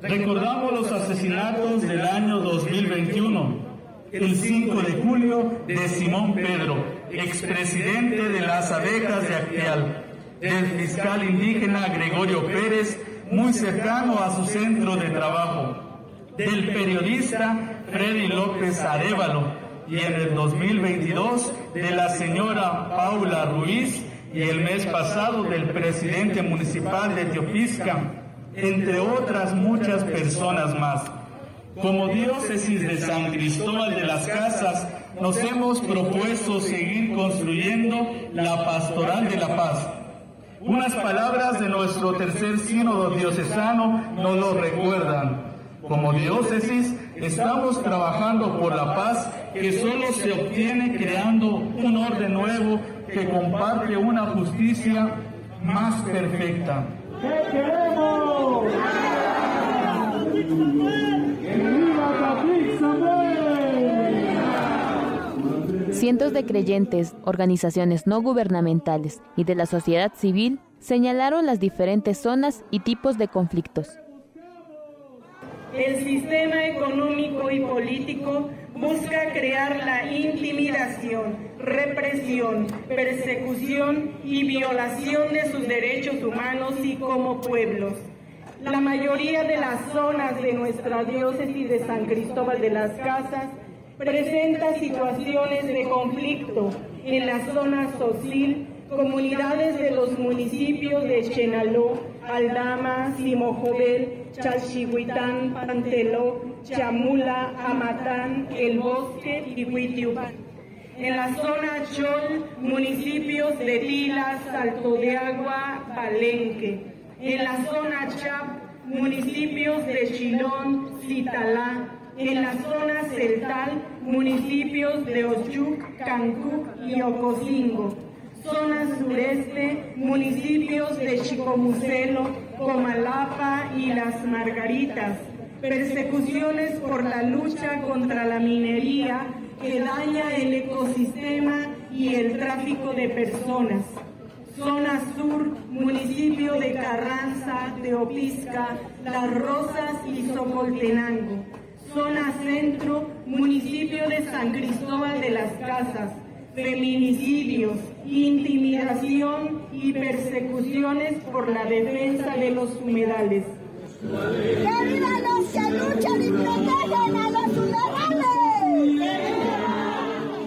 Recordamos 0.02 0.74
los 0.74 0.92
asesinatos 0.92 1.82
del 1.82 2.02
año 2.02 2.40
2021, 2.40 3.56
el 4.12 4.36
5 4.36 4.82
de 4.82 4.92
julio 5.02 5.62
de 5.66 5.90
Simón 5.90 6.36
Pedro, 6.36 6.86
expresidente 7.10 8.30
de 8.30 8.42
las 8.42 8.72
abejas 8.72 9.28
de 9.28 9.36
Acteal, 9.36 10.04
del 10.42 10.66
fiscal 10.66 11.24
indígena 11.24 11.88
Gregorio 11.88 12.46
Pérez, 12.46 13.00
muy 13.32 13.54
cercano 13.54 14.20
a 14.20 14.36
su 14.36 14.46
centro 14.46 14.98
de 14.98 15.10
trabajo, 15.10 15.78
del 16.38 16.74
periodista 16.74 17.73
Freddy 17.94 18.28
López 18.28 18.80
Arevalo 18.82 19.44
y 19.88 20.00
en 20.00 20.14
el 20.14 20.34
2022 20.34 21.54
de 21.76 21.92
la 21.92 22.10
señora 22.10 22.90
Paula 22.90 23.46
Ruiz, 23.46 24.04
y 24.34 24.42
el 24.42 24.62
mes 24.62 24.88
pasado 24.88 25.44
del 25.44 25.70
presidente 25.70 26.42
municipal 26.42 27.14
de 27.14 27.26
Teopisca, 27.26 28.02
entre 28.56 29.00
otras 29.00 29.54
muchas 29.54 30.04
personas 30.06 30.74
más. 30.80 31.04
Como 31.80 32.08
diócesis 32.08 32.82
de 32.82 32.98
San 33.00 33.32
Cristóbal 33.32 33.94
de 33.94 34.06
las 34.06 34.26
Casas, 34.26 34.88
nos 35.22 35.38
hemos 35.38 35.80
propuesto 35.80 36.62
seguir 36.62 37.14
construyendo 37.14 38.08
la 38.34 38.66
pastoral 38.66 39.30
de 39.30 39.38
la 39.38 39.56
paz. 39.56 39.88
Unas 40.62 40.96
palabras 40.96 41.60
de 41.60 41.70
nuestro 41.70 42.14
tercer 42.14 42.58
sínodo 42.58 43.12
diocesano 43.12 44.16
nos 44.16 44.36
lo 44.36 44.56
recuerdan. 44.56 45.54
Como 45.88 46.14
diócesis 46.14 46.96
estamos 47.16 47.82
trabajando 47.84 48.60
por 48.60 48.76
la 48.76 48.96
paz 48.96 49.30
que 49.54 49.80
solo 49.80 50.12
se 50.14 50.32
obtiene 50.32 50.96
creando 50.96 51.56
un 51.56 51.98
orden 51.98 52.34
nuevo 52.34 52.80
que 53.12 53.30
comparte 53.30 53.96
una 53.98 54.28
justicia 54.28 55.16
más 55.64 56.02
perfecta. 56.04 56.86
¿Qué 57.22 57.52
queremos? 57.52 58.74
Cientos 65.92 66.34
de 66.34 66.46
creyentes, 66.46 67.16
organizaciones 67.24 68.08
no 68.08 68.22
gubernamentales 68.22 69.22
y 69.38 69.46
de 69.46 69.56
la 69.56 69.66
sociedad 69.66 70.12
civil 70.16 70.60
señalaron 70.80 71.46
las 71.46 71.62
diferentes 71.62 72.18
zonas 72.18 72.66
y 72.72 72.82
tipos 72.82 73.18
de 73.18 73.30
conflictos. 73.30 74.03
El 75.76 76.04
sistema 76.04 76.68
económico 76.68 77.50
y 77.50 77.60
político 77.62 78.52
busca 78.76 79.34
crear 79.34 79.84
la 79.84 80.12
intimidación, 80.12 81.36
represión, 81.58 82.68
persecución 82.88 84.12
y 84.24 84.46
violación 84.46 85.34
de 85.34 85.52
sus 85.52 85.68
derechos 85.68 86.22
humanos 86.24 86.76
y 86.84 86.96
como 86.98 87.42
pueblos. 87.42 87.94
La 88.62 88.82
mayoría 88.82 89.44
de 89.46 89.58
las 89.58 89.92
zonas 89.92 90.40
de 90.44 90.54
nuestra 90.54 91.04
diócesis 91.06 91.68
de 91.68 91.80
San 91.88 92.06
Cristóbal 92.06 92.62
de 92.62 92.70
las 92.70 92.92
Casas 92.92 93.50
presenta 93.98 94.76
situaciones 94.76 95.66
de 95.66 95.90
conflicto 95.90 96.70
en 97.04 97.26
la 97.26 97.44
zona 97.52 97.92
social, 97.98 98.68
comunidades 98.90 99.80
de 99.80 99.90
los 99.90 100.20
municipios 100.20 101.04
de 101.04 101.24
Chenaló, 101.32 102.00
Aldama, 102.28 103.16
Simojovel, 103.18 104.23
Chalchihuitán, 104.34 105.54
Panteló, 105.54 106.42
Chamula, 106.64 107.54
Amatán, 107.66 108.48
El 108.56 108.80
Bosque 108.80 109.54
y 109.56 109.64
Huitiupan. 109.66 110.34
En 110.98 111.18
la 111.18 111.36
zona 111.36 111.84
Chol, 111.92 112.46
municipios 112.60 113.58
de 113.60 113.80
Tila, 113.80 114.40
Salto 114.52 114.96
de 114.96 115.18
Agua, 115.18 115.84
Palenque. 115.96 116.82
En 117.22 117.44
la 117.44 117.64
zona 117.66 118.08
Chap, 118.10 118.86
municipios 118.86 119.86
de 119.86 120.12
Chilón, 120.14 121.00
Citalá. 121.08 121.90
En 122.18 122.42
la 122.42 122.54
zona 122.54 123.04
Celtal, 123.16 123.82
municipios 124.02 125.06
de 125.06 125.26
Oyuc, 125.26 125.98
Cancuc 125.98 126.68
y 126.86 127.02
Ocosingo. 127.02 127.96
Zona 128.44 128.88
sureste, 129.00 129.94
municipios 129.96 130.98
de 130.98 131.22
Chicomucelo, 131.22 132.43
Comalapa 132.64 133.72
y 133.78 133.94
Las 133.94 134.26
Margaritas 134.26 135.18
persecuciones 135.64 136.78
por 136.82 137.04
la 137.04 137.24
lucha 137.24 137.82
contra 137.84 138.26
la 138.26 138.38
minería 138.38 139.28
que 139.62 139.80
daña 139.80 140.36
el 140.36 140.54
ecosistema 140.54 141.68
y 141.90 142.16
el 142.16 142.38
tráfico 142.38 142.92
de 142.94 143.08
personas. 143.08 143.86
Zona 144.58 145.02
Sur, 145.16 145.58
municipio 145.70 146.56
de 146.56 146.74
Carranza, 146.74 147.74
Teopisca, 147.82 148.78
Las 149.06 149.34
Rosas 149.34 149.94
y 150.06 150.28
Socoltenango. 150.34 151.46
Zona 151.94 152.34
Centro, 152.44 153.10
municipio 153.26 154.10
de 154.10 154.26
San 154.26 154.52
Cristóbal 154.52 155.22
de 155.22 155.30
las 155.30 155.54
Casas. 155.54 156.12
Feminicidios, 156.56 157.78
intimidación 158.06 159.62
y 159.72 159.94
persecuciones 159.94 161.24
por 161.32 161.50
la 161.50 161.66
defensa 161.66 162.36
de 162.38 162.52
los 162.52 162.70
humedales. 162.82 163.46
¡Que 164.02 164.08
vivan 164.08 165.24
los 165.24 165.46
que 165.52 165.62
luchan 165.72 166.22
y 166.22 166.30
protegen 166.30 167.16
a 167.16 167.30
los 167.30 167.58
humedales! 167.58 167.84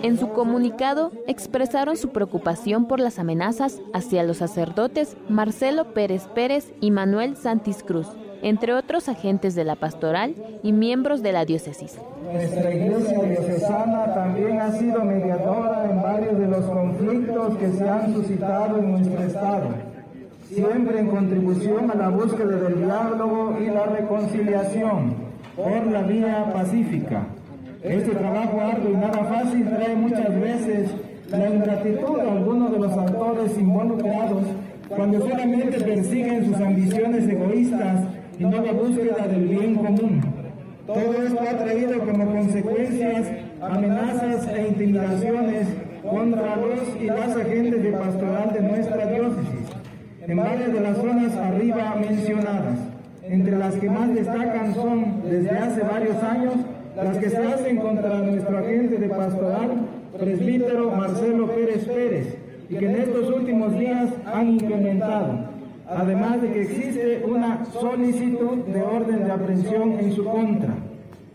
En 0.07 0.19
su 0.19 0.29
comunicado 0.29 1.11
expresaron 1.27 1.97
su 1.97 2.11
preocupación 2.11 2.87
por 2.87 3.01
las 3.01 3.19
amenazas 3.19 3.81
hacia 3.93 4.23
los 4.23 4.37
sacerdotes 4.37 5.17
Marcelo 5.29 5.95
Pérez 5.95 6.29
Pérez 6.29 6.73
y 6.81 6.93
Manuel 6.93 7.37
Santis 7.37 7.83
Cruz, 7.83 8.07
entre 8.41 8.73
otros 8.73 9.09
agentes 9.09 9.57
de 9.57 9.65
la 9.65 9.75
pastoral 9.75 10.37
y 10.63 10.71
miembros 10.71 11.25
de 11.25 11.33
la 11.33 11.45
diócesis. 11.45 11.99
Nuestra 12.33 12.73
iglesia 12.73 13.21
diocesana 13.21 14.15
también 14.15 14.61
ha 14.61 14.71
sido 14.79 15.03
mediadora 15.03 15.91
en 15.91 16.01
varios 16.01 16.39
de 16.39 16.47
los 16.47 16.65
conflictos 16.67 17.57
que 17.57 17.73
se 17.73 17.89
han 17.89 18.15
suscitado 18.15 18.79
en 18.79 18.93
nuestro 18.93 19.25
estado, 19.25 19.71
siempre 20.45 21.01
en 21.01 21.09
contribución 21.09 21.91
a 21.91 21.97
la 21.97 22.11
búsqueda 22.11 22.57
del 22.59 22.85
diálogo 22.85 23.59
y 23.61 23.67
la 23.71 23.87
reconciliación 23.87 25.17
por 25.57 25.85
la 25.89 26.03
vía 26.03 26.53
pacífica. 26.53 27.27
Este 27.87 28.17
trabajo 28.17 28.61
arduo 28.61 28.91
y 28.91 28.97
nada 28.97 29.25
fácil 29.25 29.65
trae 29.69 29.95
muchas 29.95 30.41
veces 30.41 30.91
la 31.31 31.49
ingratitud 31.49 32.17
de 32.17 32.31
algunos 32.31 32.73
de 32.73 32.79
los 32.81 32.93
actores 32.99 33.57
involucrados 33.57 34.43
cuando 34.89 35.21
solamente 35.21 35.81
persiguen 35.81 36.47
sus 36.47 36.57
ambiciones 36.57 37.29
egoístas 37.29 38.01
y 38.41 38.45
no 38.45 38.61
la 38.61 38.73
búsqueda 38.73 39.29
del 39.29 39.47
bien 39.47 39.77
común. 39.77 40.21
Todo 40.85 41.13
esto 41.13 41.41
ha 41.41 41.65
traído 41.65 42.01
como 42.01 42.27
consecuencias 42.27 43.29
amenazas 43.61 44.49
e 44.49 44.67
intimidaciones 44.67 45.69
contra 46.03 46.57
los 46.57 47.01
y 47.01 47.07
las 47.07 47.37
agentes 47.37 47.85
de 47.85 47.93
pastoral 47.93 48.53
de 48.53 48.61
nuestra 48.63 49.07
diócesis 49.07 49.67
en 50.27 50.37
varias 50.37 50.73
de 50.73 50.81
las 50.81 50.97
zonas 50.97 51.37
arriba 51.37 51.95
mencionadas. 52.01 52.79
Entre 53.23 53.57
las 53.57 53.75
que 53.75 53.89
más 53.89 54.13
destacan 54.13 54.75
son, 54.75 55.23
desde 55.29 55.51
hace 55.51 55.83
varios 55.83 56.21
años, 56.23 56.55
las 57.05 57.19
que 57.19 57.29
se 57.29 57.37
hacen 57.37 57.77
contra 57.77 58.19
nuestro 58.21 58.59
agente 58.59 58.97
de 58.97 59.09
pastoral, 59.09 59.71
presbítero 60.19 60.91
Marcelo 60.93 61.47
Pérez 61.49 61.85
Pérez, 61.85 62.37
y 62.71 62.77
que 62.77 62.87
en 62.87 62.97
estos 62.97 63.31
últimos 63.31 63.79
días 63.79 64.09
han 64.25 64.49
incrementado, 64.49 65.41
además 65.89 66.41
de 66.41 66.53
que 66.53 66.63
existe 66.63 67.23
una 67.29 67.65
solicitud 67.67 68.65
de 68.67 68.83
orden 68.83 69.25
de 69.25 69.31
aprehensión 69.31 69.93
en 70.01 70.13
su 70.13 70.25
contra. 70.25 70.75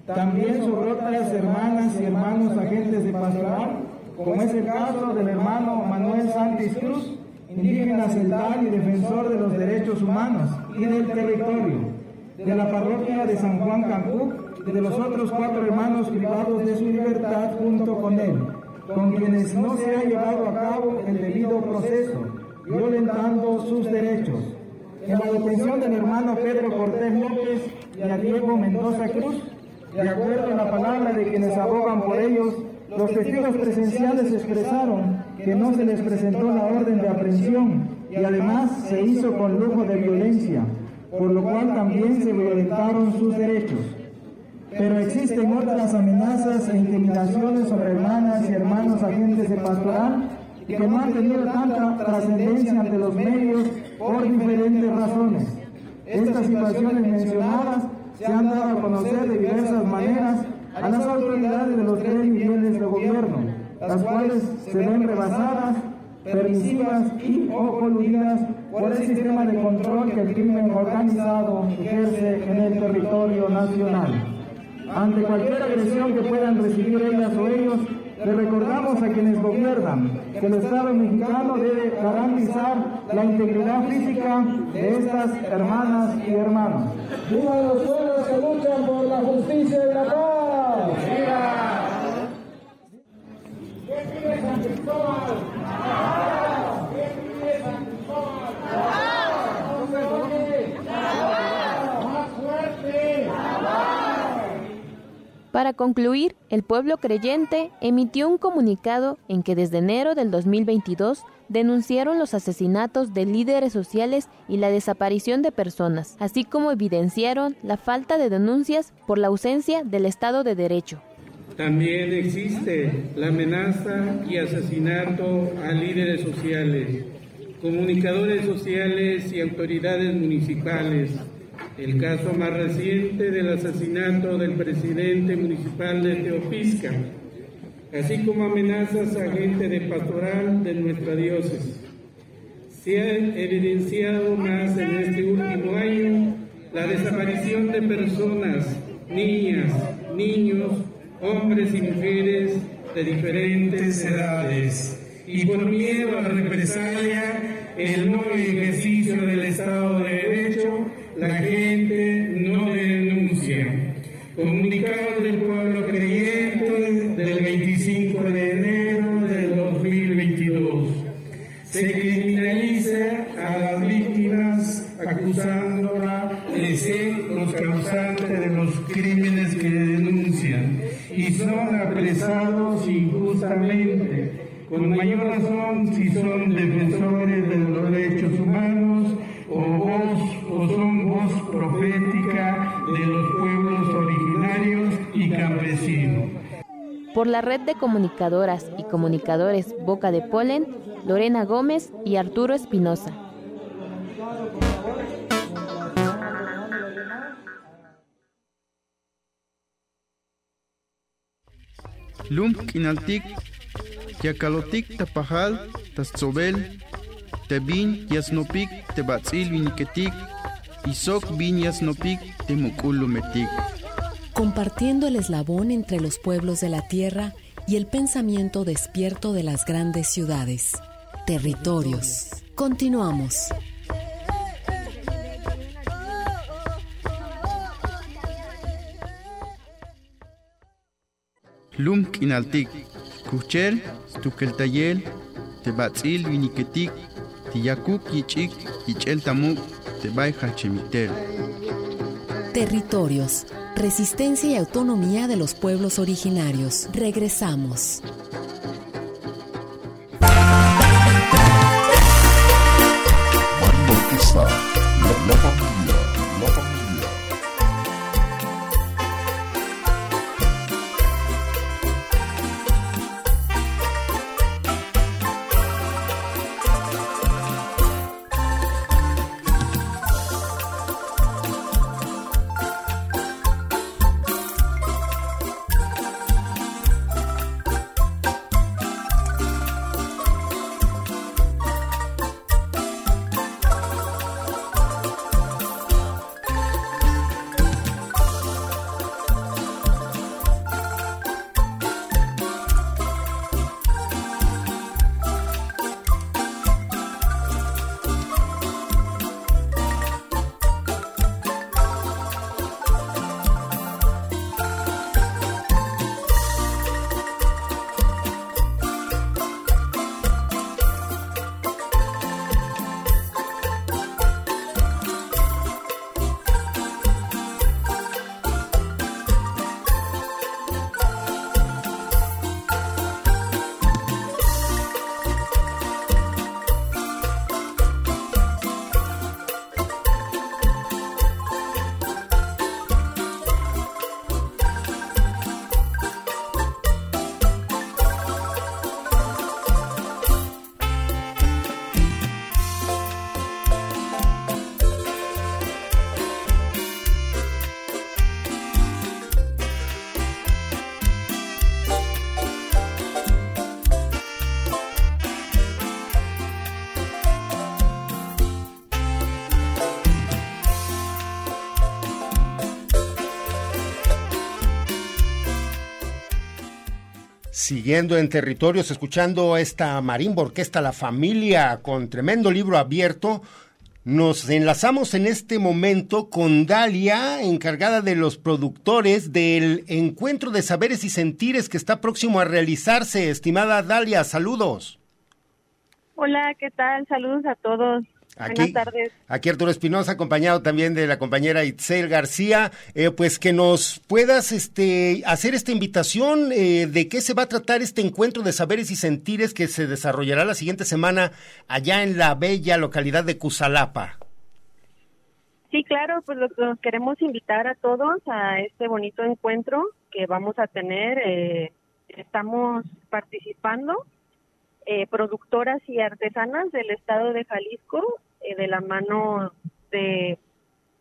También 0.07 0.63
sobre 0.63 0.91
otras 0.91 1.31
hermanas 1.31 1.93
y 2.01 2.05
hermanos 2.05 2.57
agentes 2.57 3.03
de 3.03 3.11
pastoral, 3.11 3.69
como 4.17 4.41
es 4.41 4.53
el 4.53 4.65
caso 4.65 5.13
del 5.13 5.27
hermano 5.29 5.85
Manuel 5.87 6.27
Santis 6.31 6.75
Cruz, 6.77 7.17
indígena 7.49 8.09
celtal 8.09 8.65
y 8.65 8.69
defensor 8.71 9.29
de 9.29 9.39
los 9.39 9.57
derechos 9.57 10.01
humanos 10.01 10.49
y 10.75 10.85
del 10.85 11.05
territorio, 11.07 11.77
de 12.37 12.55
la 12.55 12.69
parroquia 12.69 13.25
de 13.25 13.37
San 13.37 13.59
Juan 13.59 13.83
Cancún 13.83 14.40
y 14.65 14.71
de 14.71 14.81
los 14.81 14.93
otros 14.93 15.31
cuatro 15.31 15.65
hermanos 15.65 16.09
privados 16.09 16.65
de 16.65 16.75
su 16.75 16.85
libertad 16.85 17.51
junto 17.57 17.99
con 17.99 18.19
él, 18.19 18.37
con 18.93 19.15
quienes 19.15 19.55
no 19.55 19.77
se 19.77 19.95
ha 19.95 20.03
llevado 20.03 20.47
a 20.47 20.53
cabo 20.53 21.01
el 21.07 21.17
debido 21.17 21.61
proceso, 21.61 22.21
violentando 22.65 23.65
sus 23.65 23.85
derechos. 23.91 24.55
En 25.07 25.17
la 25.17 25.31
detención 25.31 25.79
del 25.79 25.93
hermano 25.93 26.35
Pedro 26.35 26.77
Cortés 26.77 27.13
López 27.13 27.61
y 27.97 28.01
a 28.01 28.17
Diego 28.17 28.55
Mendoza 28.55 29.09
Cruz, 29.09 29.35
de 29.93 30.09
acuerdo 30.09 30.51
a 30.51 30.55
la 30.55 30.71
palabra 30.71 31.11
de 31.13 31.23
quienes 31.23 31.57
abogan 31.57 32.03
por 32.03 32.19
ellos, 32.19 32.55
los 32.97 33.11
testigos 33.11 33.55
presenciales 33.57 34.31
expresaron 34.33 35.23
que 35.37 35.55
no 35.55 35.73
se 35.73 35.85
les 35.85 36.01
presentó 36.01 36.43
la 36.43 36.65
orden 36.65 37.01
de 37.01 37.07
aprehensión 37.07 37.89
y 38.09 38.15
además 38.15 38.69
se 38.89 39.01
hizo 39.01 39.35
con 39.37 39.59
lujo 39.59 39.83
de 39.85 39.95
violencia, 39.95 40.63
por 41.09 41.31
lo 41.31 41.41
cual 41.41 41.73
también 41.73 42.21
se 42.21 42.31
violentaron 42.31 43.17
sus 43.17 43.37
derechos. 43.37 43.79
Pero 44.77 44.99
existen 44.99 45.53
otras 45.57 45.93
amenazas 45.93 46.69
e 46.69 46.77
intimidaciones 46.77 47.67
sobre 47.67 47.91
hermanas 47.91 48.49
y 48.49 48.53
hermanos 48.53 49.03
agentes 49.03 49.49
de 49.49 49.57
pastoral 49.57 50.29
que 50.65 50.79
no 50.79 50.97
han 50.97 51.11
tenido 51.11 51.43
tanta 51.43 51.97
trascendencia 51.97 52.79
ante 52.79 52.97
los 52.97 53.13
medios 53.13 53.67
por 53.99 54.23
diferentes 54.23 54.95
razones. 54.95 55.47
Estas 56.05 56.45
situaciones 56.45 57.05
mencionadas 57.05 57.83
se 58.17 58.25
han 58.25 58.49
dado 58.49 58.77
a 58.77 58.81
conocer 58.81 59.27
de 59.27 59.37
diversas 59.39 59.85
maneras 59.85 60.39
a 60.73 60.89
las 60.89 61.05
autoridades 61.05 61.75
de 61.75 61.83
los 61.83 61.99
tres 61.99 62.25
niveles 62.25 62.79
de 62.79 62.85
gobierno, 62.85 63.37
las 63.81 64.03
cuales 64.03 64.41
se 64.63 64.77
ven 64.77 65.05
rebasadas, 65.05 65.75
permisivas 66.23 67.11
y 67.21 67.49
o 67.53 67.79
coludidas 67.79 68.39
por 68.71 68.91
el 68.91 68.97
sistema 68.99 69.45
de 69.45 69.61
control 69.61 70.13
que 70.13 70.21
el 70.21 70.33
crimen 70.33 70.71
organizado 70.71 71.67
ejerce 71.67 72.49
en 72.49 72.57
el 72.57 72.79
territorio 72.79 73.49
nacional. 73.49 74.30
Ante 74.95 75.23
cualquier 75.23 75.63
agresión 75.63 76.13
que 76.13 76.21
puedan 76.21 76.61
recibir 76.61 77.01
ellas 77.01 77.31
o 77.37 77.47
ellos, 77.47 77.79
le 78.25 78.33
recordamos 78.33 79.01
a 79.01 79.07
quienes 79.07 79.41
gobiernan 79.41 80.11
que 80.39 80.45
el 80.45 80.53
Estado 80.55 80.93
mexicano 80.93 81.57
debe 81.57 81.91
garantizar 82.01 82.77
la 83.13 83.25
integridad 83.25 83.87
física 83.87 84.45
de 84.73 84.89
estas 84.97 85.43
hermanas 85.43 86.15
y 86.27 86.33
hermanos. 86.33 86.91
¡Viva 87.29 87.61
los 87.61 87.83
pueblos 87.83 88.27
que 88.27 88.37
luchan 88.37 88.85
por 88.85 89.05
la 89.05 89.17
justicia 89.17 89.79
y 89.89 89.93
la 89.93 90.03
paz! 90.03 90.89
¡Viva! 91.05 91.61
Para 105.51 105.73
concluir, 105.73 106.35
el 106.49 106.63
pueblo 106.63 106.97
creyente 106.97 107.71
emitió 107.81 108.29
un 108.29 108.37
comunicado 108.37 109.17
en 109.27 109.43
que 109.43 109.53
desde 109.53 109.79
enero 109.79 110.15
del 110.15 110.31
2022 110.31 111.23
denunciaron 111.49 112.17
los 112.17 112.33
asesinatos 112.33 113.13
de 113.13 113.25
líderes 113.25 113.73
sociales 113.73 114.29
y 114.47 114.57
la 114.57 114.69
desaparición 114.69 115.41
de 115.41 115.51
personas, 115.51 116.15
así 116.19 116.45
como 116.45 116.71
evidenciaron 116.71 117.57
la 117.63 117.75
falta 117.75 118.17
de 118.17 118.29
denuncias 118.29 118.93
por 119.05 119.17
la 119.17 119.27
ausencia 119.27 119.83
del 119.83 120.05
Estado 120.05 120.45
de 120.45 120.55
Derecho. 120.55 121.01
También 121.57 122.13
existe 122.13 123.11
la 123.17 123.27
amenaza 123.27 124.21
y 124.29 124.37
asesinato 124.37 125.51
a 125.61 125.73
líderes 125.73 126.21
sociales, 126.21 127.03
comunicadores 127.61 128.45
sociales 128.45 129.33
y 129.33 129.41
autoridades 129.41 130.13
municipales, 130.15 131.11
el 131.81 131.97
caso 131.99 132.31
más 132.37 132.53
reciente 132.53 133.31
del 133.31 133.53
asesinato 133.53 134.37
del 134.37 134.51
presidente 134.51 135.35
municipal 135.35 136.03
de 136.03 136.15
Teopisca, 136.17 136.91
así 137.91 138.23
como 138.23 138.45
amenazas 138.45 139.15
a 139.15 139.31
gente 139.31 139.67
de 139.67 139.81
pastoral 139.81 140.63
de 140.63 140.75
nuestra 140.75 141.15
diócesis. 141.15 141.79
Se 142.83 143.01
ha 143.01 143.17
evidenciado 143.17 144.35
más 144.35 144.77
en 144.77 144.99
este 144.99 145.23
último 145.23 145.75
año 145.75 146.35
la 146.71 146.85
desaparición 146.85 147.71
de 147.71 147.81
personas, 147.81 148.67
niñas, 149.09 149.73
niños, 150.15 150.71
hombres 151.19 151.73
y 151.73 151.81
mujeres 151.81 152.57
de 152.93 153.03
diferentes 153.03 154.05
edades. 154.05 154.99
Y 155.25 155.45
por 155.47 155.65
miedo 155.65 156.17
a 156.19 156.21
represalia, 156.21 157.73
el 157.75 158.11
no 158.11 158.23
ejercicio 158.35 159.15
del 159.15 159.45
Estado 159.45 159.99
de 159.99 160.09
Derecho, 160.09 160.85
la 161.27 161.35
gente 161.35 162.31
no 162.35 162.65
denuncia. 162.73 163.67
Comunicado 164.35 165.21
del 165.21 165.35
pueblo 165.35 165.85
creyente 165.85 166.71
del 167.15 167.43
25 167.43 168.23
de 168.23 168.51
enero 168.51 169.27
del 169.27 169.55
2022. 169.55 170.87
Se 171.65 171.91
criminaliza 171.91 173.27
a 173.37 173.57
las 173.59 173.87
víctimas 173.87 174.95
acusándola 174.99 176.43
de 176.55 176.75
ser 176.75 177.17
los 177.19 177.53
causantes 177.53 178.27
de 178.27 178.47
los 178.47 178.73
crímenes 178.91 179.55
que 179.55 179.69
denuncian 179.69 180.79
y 181.15 181.31
son 181.33 181.75
apresados 181.75 182.87
injustamente, 182.89 184.31
con 184.67 184.89
mayor 184.89 185.19
razón 185.19 185.60
Por 197.21 197.27
la 197.27 197.41
red 197.41 197.59
de 197.59 197.75
comunicadoras 197.75 198.65
y 198.79 198.83
comunicadores 198.83 199.75
Boca 199.85 200.09
de 200.09 200.23
Polen, 200.23 200.65
Lorena 201.05 201.45
Gómez 201.45 201.91
y 202.03 202.15
Arturo 202.15 202.55
Espinosa. 202.55 203.11
Lum 212.31 212.55
kinaltik, 212.55 213.21
yakalotik 214.23 214.97
tapajal, 214.97 215.59
tatzobel, 215.95 216.79
tebin 217.47 218.07
yasnopik, 218.09 218.69
tebatzil 218.95 219.51
viniketik, 219.51 220.13
isok 220.87 221.37
bin 221.37 221.59
yasnopik, 221.59 222.19
temukulumetik. 222.47 223.80
Compartiendo 224.33 225.07
el 225.07 225.17
eslabón 225.17 225.71
entre 225.71 225.99
los 225.99 226.17
pueblos 226.17 226.61
de 226.61 226.69
la 226.69 226.87
tierra 226.87 227.33
y 227.67 227.75
el 227.75 227.85
pensamiento 227.85 228.63
despierto 228.63 229.33
de 229.33 229.43
las 229.43 229.65
grandes 229.65 230.07
ciudades. 230.09 230.73
Territorios. 231.27 232.29
Continuamos. 232.55 233.49
Lum 241.77 242.05
kinaltik, 242.05 242.69
kuchel, 243.29 243.81
tukeltayel, 244.21 245.03
tebatzil 245.63 246.27
viniketik, 246.27 246.91
tiyakuk 247.51 248.11
yichik, 248.13 248.51
yichel 248.87 249.21
tamuk, 249.21 249.57
tebay 250.01 250.33
hachemitel. 250.33 251.09
Territorios. 252.53 253.45
Resistencia 253.75 254.49
y 254.49 254.55
autonomía 254.55 255.27
de 255.27 255.37
los 255.37 255.53
pueblos 255.53 255.97
originarios. 255.97 256.87
Regresamos. 256.93 258.01
Siguiendo 377.61 378.17
en 378.17 378.27
territorios, 378.27 378.89
escuchando 378.89 379.55
esta 379.55 380.01
marimba 380.01 380.41
orquesta 380.41 380.81
La 380.81 380.93
Familia 380.93 381.81
con 381.83 382.09
tremendo 382.09 382.49
libro 382.49 382.75
abierto, 382.75 383.43
nos 384.03 384.49
enlazamos 384.49 385.13
en 385.13 385.27
este 385.27 385.59
momento 385.59 386.31
con 386.31 386.65
Dalia, 386.65 387.43
encargada 387.43 388.01
de 388.01 388.15
los 388.15 388.39
productores 388.39 389.31
del 389.31 389.83
Encuentro 389.87 390.49
de 390.49 390.63
Saberes 390.63 391.03
y 391.03 391.11
Sentires 391.11 391.69
que 391.69 391.77
está 391.77 392.01
próximo 392.01 392.39
a 392.39 392.45
realizarse. 392.45 393.29
Estimada 393.29 393.83
Dalia, 393.83 394.23
saludos. 394.23 394.99
Hola, 396.15 396.55
¿qué 396.57 396.71
tal? 396.71 397.05
Saludos 397.05 397.45
a 397.45 397.53
todos. 397.53 398.03
Aquí, 398.37 398.53
Buenas 398.55 398.85
tardes. 398.85 399.11
Aquí 399.27 399.49
Arturo 399.49 399.71
Espinosa, 399.71 400.13
acompañado 400.13 400.61
también 400.61 400.93
de 400.93 401.05
la 401.05 401.19
compañera 401.19 401.65
Itzel 401.65 402.07
García, 402.07 402.71
eh, 402.95 403.11
pues 403.11 403.39
que 403.39 403.51
nos 403.51 403.99
puedas 404.07 404.51
este, 404.51 405.21
hacer 405.25 405.53
esta 405.53 405.71
invitación 405.71 406.51
eh, 406.51 406.87
de 406.87 407.09
qué 407.09 407.21
se 407.21 407.33
va 407.33 407.43
a 407.43 407.49
tratar 407.49 407.81
este 407.81 408.01
encuentro 408.01 408.41
de 408.41 408.53
saberes 408.53 408.89
y 408.89 408.95
sentires 408.95 409.53
que 409.53 409.67
se 409.67 409.85
desarrollará 409.85 410.45
la 410.45 410.55
siguiente 410.55 410.85
semana 410.85 411.33
allá 411.67 412.03
en 412.03 412.17
la 412.17 412.33
bella 412.35 412.77
localidad 412.77 413.25
de 413.25 413.37
Cusalapa. 413.37 414.17
Sí, 415.69 415.83
claro, 415.83 416.21
pues 416.25 416.37
los, 416.37 416.51
los 416.57 416.79
queremos 416.79 417.21
invitar 417.21 417.67
a 417.67 417.75
todos 417.75 418.21
a 418.27 418.59
este 418.59 418.87
bonito 418.87 419.23
encuentro 419.23 419.87
que 420.11 420.25
vamos 420.25 420.57
a 420.57 420.67
tener. 420.67 421.17
Eh, 421.25 421.71
estamos 422.09 422.85
participando 423.09 424.05
eh, 424.85 425.07
productoras 425.07 425.81
y 425.87 425.99
artesanas 425.99 426.71
del 426.71 426.91
estado 426.91 427.33
de 427.33 427.45
Jalisco, 427.45 428.19
eh, 428.41 428.55
de 428.55 428.67
la 428.67 428.81
mano 428.81 429.53
de 429.91 430.37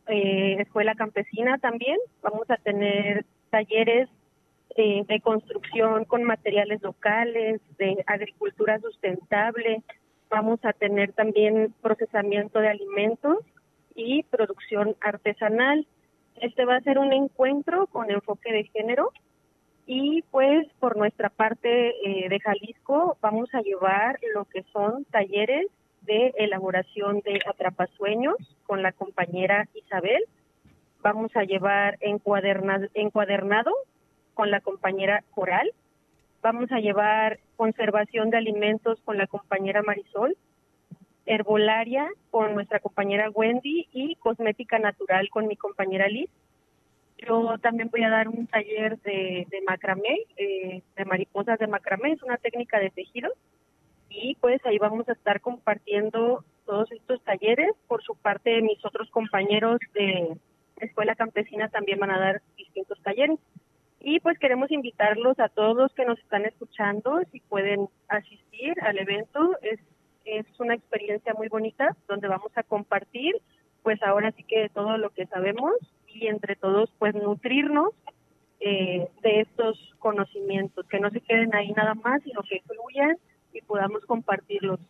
eh, 0.08 0.56
Escuela 0.60 0.94
Campesina 0.94 1.58
también. 1.58 1.98
Vamos 2.22 2.50
a 2.50 2.56
tener 2.56 3.24
talleres 3.50 4.08
eh, 4.76 5.04
de 5.06 5.20
construcción 5.20 6.04
con 6.04 6.24
materiales 6.24 6.82
locales, 6.82 7.60
de 7.78 8.02
agricultura 8.06 8.78
sustentable. 8.80 9.82
Vamos 10.28 10.60
a 10.64 10.72
tener 10.72 11.12
también 11.12 11.74
procesamiento 11.80 12.60
de 12.60 12.68
alimentos 12.68 13.38
y 13.94 14.22
producción 14.24 14.96
artesanal. 15.00 15.86
Este 16.36 16.64
va 16.64 16.76
a 16.76 16.82
ser 16.82 16.98
un 16.98 17.12
encuentro 17.12 17.86
con 17.88 18.10
enfoque 18.10 18.52
de 18.52 18.64
género 18.64 19.12
y 19.92 20.22
pues 20.30 20.68
por 20.78 20.96
nuestra 20.96 21.30
parte 21.30 21.88
eh, 22.04 22.28
de 22.28 22.38
Jalisco 22.38 23.18
vamos 23.20 23.52
a 23.52 23.60
llevar 23.60 24.20
lo 24.32 24.44
que 24.44 24.62
son 24.72 25.04
talleres 25.06 25.66
de 26.02 26.32
elaboración 26.38 27.18
de 27.22 27.40
atrapasueños 27.44 28.36
con 28.68 28.84
la 28.84 28.92
compañera 28.92 29.68
Isabel. 29.74 30.22
Vamos 31.02 31.34
a 31.34 31.42
llevar 31.42 31.98
encuaderna, 32.02 32.88
encuadernado 32.94 33.72
con 34.34 34.52
la 34.52 34.60
compañera 34.60 35.24
Coral. 35.34 35.72
Vamos 36.40 36.70
a 36.70 36.78
llevar 36.78 37.40
conservación 37.56 38.30
de 38.30 38.36
alimentos 38.36 39.00
con 39.04 39.18
la 39.18 39.26
compañera 39.26 39.82
Marisol. 39.82 40.36
Herbolaria 41.26 42.08
con 42.30 42.54
nuestra 42.54 42.78
compañera 42.78 43.28
Wendy 43.30 43.88
y 43.92 44.14
cosmética 44.16 44.78
natural 44.78 45.28
con 45.30 45.48
mi 45.48 45.56
compañera 45.56 46.06
Liz. 46.06 46.30
Yo 47.26 47.58
también 47.58 47.90
voy 47.90 48.02
a 48.02 48.10
dar 48.10 48.28
un 48.28 48.46
taller 48.46 48.98
de, 49.00 49.46
de 49.50 49.60
macramé, 49.62 50.20
eh, 50.36 50.82
de 50.96 51.04
mariposas 51.04 51.58
de 51.58 51.66
macramé, 51.66 52.12
es 52.12 52.22
una 52.22 52.36
técnica 52.36 52.78
de 52.78 52.90
tejido. 52.90 53.30
Y 54.08 54.36
pues 54.40 54.64
ahí 54.64 54.78
vamos 54.78 55.08
a 55.08 55.12
estar 55.12 55.40
compartiendo 55.40 56.44
todos 56.66 56.90
estos 56.92 57.22
talleres. 57.22 57.72
Por 57.88 58.02
su 58.02 58.16
parte, 58.16 58.60
mis 58.62 58.84
otros 58.84 59.10
compañeros 59.10 59.78
de 59.94 60.36
Escuela 60.76 61.14
Campesina 61.14 61.68
también 61.68 61.98
van 61.98 62.10
a 62.10 62.18
dar 62.18 62.42
distintos 62.56 63.00
talleres. 63.02 63.38
Y 64.00 64.20
pues 64.20 64.38
queremos 64.38 64.70
invitarlos 64.70 65.38
a 65.38 65.48
todos 65.48 65.76
los 65.76 65.92
que 65.92 66.06
nos 66.06 66.18
están 66.18 66.46
escuchando, 66.46 67.20
si 67.30 67.40
pueden 67.40 67.88
asistir 68.08 68.74
al 68.82 68.98
evento. 68.98 69.56
Es, 69.62 69.78
es 70.24 70.46
una 70.58 70.74
experiencia 70.74 71.34
muy 71.34 71.48
bonita 71.48 71.96
donde 72.08 72.28
vamos 72.28 72.50
a 72.56 72.62
compartir, 72.62 73.36
pues 73.82 74.02
ahora 74.02 74.32
sí 74.32 74.42
que 74.44 74.70
todo 74.70 74.96
lo 74.96 75.10
que 75.10 75.26
sabemos 75.26 75.74
y 76.14 76.26
entre 76.26 76.56
todos 76.56 76.90
pues 76.98 77.14
nutrirnos 77.14 77.90
eh, 78.60 79.08
de 79.22 79.40
estos 79.40 79.78
conocimientos, 79.98 80.86
que 80.86 81.00
no 81.00 81.10
se 81.10 81.20
queden 81.20 81.54
ahí 81.54 81.72
nada 81.72 81.94
más, 81.94 82.22
sino 82.22 82.42
que 82.42 82.62
fluyan 82.66 83.16
y 83.52 83.60
podamos 83.62 84.04
compartirlos. 84.04 84.80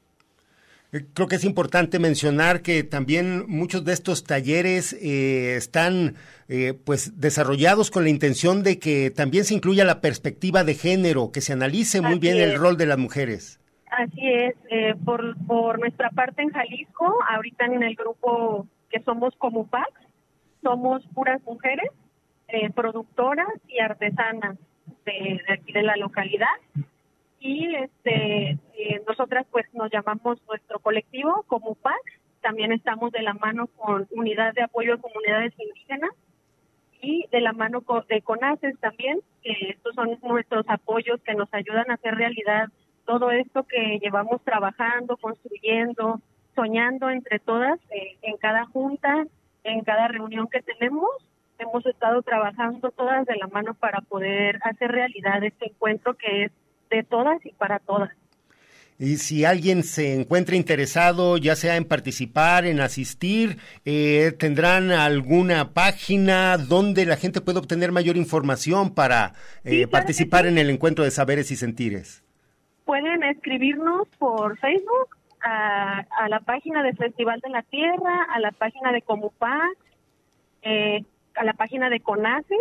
Eh, 0.92 1.04
creo 1.14 1.28
que 1.28 1.36
es 1.36 1.44
importante 1.44 1.98
mencionar 1.98 2.62
que 2.62 2.82
también 2.82 3.44
muchos 3.46 3.84
de 3.84 3.92
estos 3.92 4.24
talleres 4.24 4.92
eh, 4.92 5.54
están 5.56 6.16
eh, 6.48 6.74
pues 6.84 7.20
desarrollados 7.20 7.90
con 7.90 8.02
la 8.02 8.10
intención 8.10 8.64
de 8.64 8.78
que 8.78 9.10
también 9.10 9.44
se 9.44 9.54
incluya 9.54 9.84
la 9.84 10.00
perspectiva 10.00 10.64
de 10.64 10.74
género, 10.74 11.30
que 11.32 11.40
se 11.40 11.52
analice 11.52 12.00
muy 12.00 12.18
bien 12.18 12.38
el 12.38 12.58
rol 12.58 12.76
de 12.76 12.86
las 12.86 12.98
mujeres. 12.98 13.60
Así 13.90 14.20
es, 14.22 14.54
por, 15.04 15.36
por 15.46 15.80
nuestra 15.80 16.10
parte 16.10 16.42
en 16.42 16.50
Jalisco, 16.50 17.18
ahorita 17.28 17.66
en 17.66 17.82
el 17.82 17.94
grupo 17.96 18.66
que 18.88 19.00
somos 19.00 19.34
como 19.36 19.66
PAC, 19.66 19.90
somos 20.62 21.06
puras 21.14 21.42
mujeres, 21.44 21.90
productoras 22.74 23.48
y 23.68 23.78
artesanas 23.78 24.58
de, 25.04 25.40
de 25.46 25.52
aquí 25.54 25.72
de 25.72 25.82
la 25.82 25.96
localidad. 25.96 26.48
Y 27.38 27.74
este 27.74 28.58
eh, 28.82 29.02
nosotras 29.06 29.46
pues 29.50 29.66
nos 29.74 29.90
llamamos 29.90 30.38
nuestro 30.48 30.78
colectivo 30.78 31.44
como 31.48 31.74
PAC, 31.74 32.00
también 32.40 32.72
estamos 32.72 33.12
de 33.12 33.22
la 33.22 33.34
mano 33.34 33.66
con 33.76 34.06
Unidad 34.10 34.54
de 34.54 34.62
Apoyo 34.62 34.94
a 34.94 34.98
Comunidades 34.98 35.52
Indígenas 35.58 36.10
y 37.02 37.26
de 37.30 37.40
la 37.40 37.52
mano 37.52 37.82
de 38.08 38.22
CONACES 38.22 38.78
también, 38.80 39.20
que 39.42 39.52
estos 39.70 39.94
son 39.94 40.18
nuestros 40.22 40.64
apoyos 40.68 41.20
que 41.22 41.34
nos 41.34 41.52
ayudan 41.52 41.90
a 41.90 41.94
hacer 41.94 42.14
realidad 42.14 42.68
todo 43.06 43.30
esto 43.30 43.64
que 43.64 43.98
llevamos 44.00 44.42
trabajando, 44.44 45.16
construyendo, 45.16 46.20
soñando 46.54 47.10
entre 47.10 47.38
todas 47.38 47.78
eh, 47.90 48.16
en 48.22 48.36
cada 48.36 48.66
junta, 48.66 49.26
en 49.64 49.82
cada 49.82 50.08
reunión 50.08 50.48
que 50.48 50.62
tenemos. 50.62 51.08
Hemos 51.58 51.84
estado 51.86 52.22
trabajando 52.22 52.90
todas 52.90 53.26
de 53.26 53.36
la 53.36 53.46
mano 53.48 53.74
para 53.74 54.00
poder 54.00 54.58
hacer 54.62 54.90
realidad 54.90 55.44
este 55.44 55.66
encuentro 55.66 56.14
que 56.14 56.44
es 56.44 56.52
de 56.90 57.02
todas 57.02 57.44
y 57.44 57.52
para 57.52 57.78
todas. 57.78 58.10
Y 58.98 59.16
si 59.16 59.46
alguien 59.46 59.82
se 59.82 60.14
encuentra 60.14 60.56
interesado, 60.56 61.38
ya 61.38 61.56
sea 61.56 61.76
en 61.76 61.86
participar, 61.86 62.66
en 62.66 62.80
asistir, 62.80 63.56
eh, 63.86 64.32
¿tendrán 64.38 64.90
alguna 64.90 65.72
página 65.72 66.58
donde 66.58 67.06
la 67.06 67.16
gente 67.16 67.40
puede 67.40 67.60
obtener 67.60 67.92
mayor 67.92 68.18
información 68.18 68.94
para 68.94 69.32
eh, 69.64 69.86
participar 69.86 70.44
en 70.44 70.58
el 70.58 70.68
encuentro 70.68 71.02
de 71.02 71.10
saberes 71.10 71.50
y 71.50 71.56
sentires? 71.56 72.22
Pueden 72.84 73.22
escribirnos 73.22 74.06
por 74.18 74.58
Facebook 74.58 75.16
a, 75.42 76.28
la 76.28 76.40
página 76.40 76.82
del 76.82 76.96
Festival 76.96 77.40
de 77.40 77.50
la 77.50 77.62
Tierra, 77.62 78.26
a 78.32 78.40
la 78.40 78.52
página 78.52 78.92
de 78.92 79.02
Comupac, 79.02 79.76
eh, 80.62 81.04
a 81.34 81.44
la 81.44 81.54
página 81.54 81.88
de 81.88 82.00
CONACES 82.00 82.58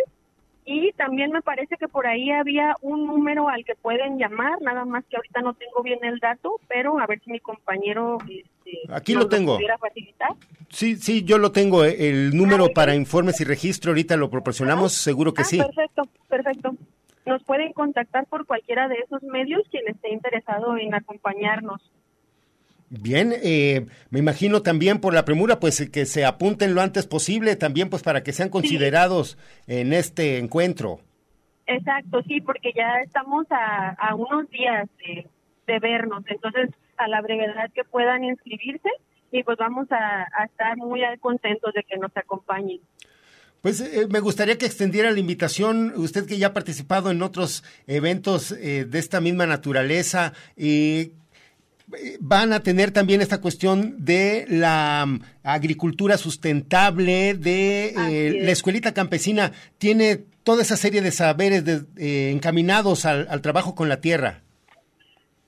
y 0.72 0.92
también 0.92 1.32
me 1.32 1.42
parece 1.42 1.78
que 1.78 1.88
por 1.88 2.06
ahí 2.06 2.30
había 2.30 2.76
un 2.82 3.08
número 3.08 3.50
al 3.50 3.66
que 3.66 3.74
pueden 3.74 4.20
llamar, 4.20 4.62
nada 4.62 4.86
más 4.86 5.04
que 5.06 5.16
ahorita 5.16 5.42
no 5.42 5.56
tengo 5.56 5.82
bien 5.82 5.98
el 6.04 6.20
dato, 6.20 6.60
pero 6.68 7.00
a 7.00 7.08
ver 7.08 7.20
si 7.22 7.32
mi 7.32 7.40
compañero 7.40 8.20
este, 8.28 8.94
aquí 8.94 9.16
lo 9.16 9.28
tengo. 9.28 9.56
pudiera 9.56 9.80
facilitar. 9.80 10.30
Sí, 10.70 10.96
sí, 10.98 11.24
yo 11.24 11.40
lo 11.40 11.52
tengo, 11.52 11.84
eh, 11.84 12.10
el 12.10 12.38
número 12.38 12.66
ah, 12.66 12.72
para 12.76 12.94
informes 12.94 13.42
y 13.42 13.46
registro, 13.46 13.92
ahorita 13.92 14.16
lo 14.16 14.30
proporcionamos, 14.30 14.94
seguro 14.94 15.34
que 15.34 15.42
ah, 15.42 15.46
sí. 15.46 15.58
Perfecto, 15.58 16.04
perfecto. 16.28 16.76
Nos 17.26 17.44
pueden 17.46 17.74
contactar 17.74 18.28
por 18.28 18.46
cualquiera 18.46 18.88
de 18.88 18.98
esos 18.98 19.24
medios 19.24 19.64
quien 19.72 19.88
esté 19.88 20.14
interesado 20.14 20.78
en 20.78 20.94
acompañarnos. 20.94 21.82
Bien, 22.90 23.34
eh, 23.44 23.86
me 24.10 24.20
imagino 24.20 24.64
también 24.64 25.00
por 25.00 25.14
la 25.14 25.24
premura, 25.24 25.60
pues 25.60 25.90
que 25.92 26.06
se 26.06 26.26
apunten 26.26 26.74
lo 26.74 26.82
antes 26.82 27.06
posible, 27.06 27.56
también 27.56 27.90
pues 27.90 28.02
para 28.02 28.24
que 28.24 28.34
sean 28.34 28.50
considerados 28.50 29.38
en 29.68 29.94
este 29.94 30.40
encuentro. 30.40 31.00
Exacto, 31.68 32.24
sí, 32.24 32.42
porque 32.42 32.72
ya 32.76 33.02
estamos 33.04 33.46
a, 33.52 34.16
unos 34.16 34.50
días 34.50 34.90
de, 34.98 35.80
vernos, 35.80 36.24
entonces 36.28 36.72
a 36.98 37.08
la 37.08 37.22
brevedad 37.22 37.70
que 37.76 37.84
puedan 37.84 38.24
inscribirse 38.24 38.90
y 39.32 39.44
pues 39.44 39.56
vamos 39.60 39.88
a, 39.92 40.28
estar 40.46 40.76
muy 40.78 41.02
contentos 41.20 41.72
de 41.76 41.84
que 41.84 41.96
nos 41.98 42.16
acompañen. 42.18 42.80
Pues 43.62 43.82
eh, 43.82 44.08
me 44.10 44.20
gustaría 44.20 44.58
que 44.58 44.66
extendiera 44.66 45.12
la 45.12 45.20
invitación, 45.20 45.94
usted 45.96 46.26
que 46.26 46.40
ya 46.40 46.48
ha 46.48 46.54
participado 46.54 47.12
en 47.12 47.22
otros 47.22 47.64
eventos 47.86 48.52
eh, 48.54 48.86
de 48.86 48.98
esta 48.98 49.22
misma 49.22 49.46
naturaleza, 49.46 50.34
y 50.58 51.12
van 52.20 52.54
a 52.54 52.62
tener 52.62 52.92
también 52.92 53.22
esta 53.22 53.42
cuestión 53.42 54.04
de 54.04 54.46
la 54.50 55.06
mm, 55.08 55.20
agricultura 55.44 56.18
sustentable, 56.18 57.34
de 57.34 57.90
eh, 57.90 58.42
la 58.44 58.52
escuelita 58.52 58.94
campesina, 58.94 59.52
tiene 59.78 60.20
toda 60.44 60.62
esa 60.62 60.78
serie 60.78 61.02
de 61.02 61.12
saberes 61.12 61.64
eh, 61.98 62.32
encaminados 62.32 63.06
al, 63.06 63.42
trabajo 63.42 63.76
con 63.76 63.90
la 63.90 64.02
tierra. 64.02 64.42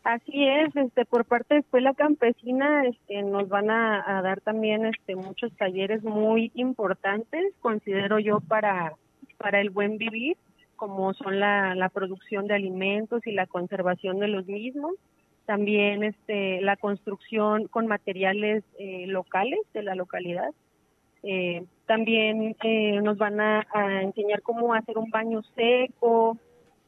Así 0.04 0.48
es, 0.48 0.76
este, 0.76 1.06
por 1.06 1.26
parte 1.26 1.54
de 1.54 1.60
Escuela 1.60 1.94
Campesina 1.94 2.86
este, 2.86 3.22
nos 3.22 3.48
van 3.50 3.70
a, 3.70 4.22
dar 4.24 4.42
también 4.42 4.88
este, 4.88 5.16
muchos 5.16 5.56
talleres 5.58 6.04
muy 6.04 6.52
importantes, 6.56 7.54
considero 7.62 8.18
yo, 8.18 8.40
para, 8.40 8.94
para 9.38 9.62
el 9.62 9.70
buen 9.70 10.00
vivir, 10.00 10.38
como 10.76 11.14
son 11.14 11.40
la, 11.40 11.76
la 11.76 11.90
producción 11.90 12.48
de 12.48 12.56
alimentos 12.56 13.22
y 13.28 13.32
la 13.32 13.46
conservación 13.46 14.18
de 14.18 14.28
los 14.28 14.48
mismos 14.48 14.94
también 15.52 16.06
este, 16.06 16.62
la 16.62 16.78
construcción 16.78 17.68
con 17.68 17.86
materiales 17.86 18.64
eh, 18.80 19.04
locales 19.08 19.60
de 19.74 19.84
la 19.84 19.96
localidad. 19.96 20.50
Eh, 21.24 21.66
también 21.88 22.56
eh, 22.64 23.02
nos 23.02 23.18
van 23.18 23.42
a, 23.42 23.66
enseñar 24.02 24.42
cómo 24.44 24.74
hacer 24.74 24.98
un 24.98 25.10
baño 25.10 25.42
seco. 25.54 26.38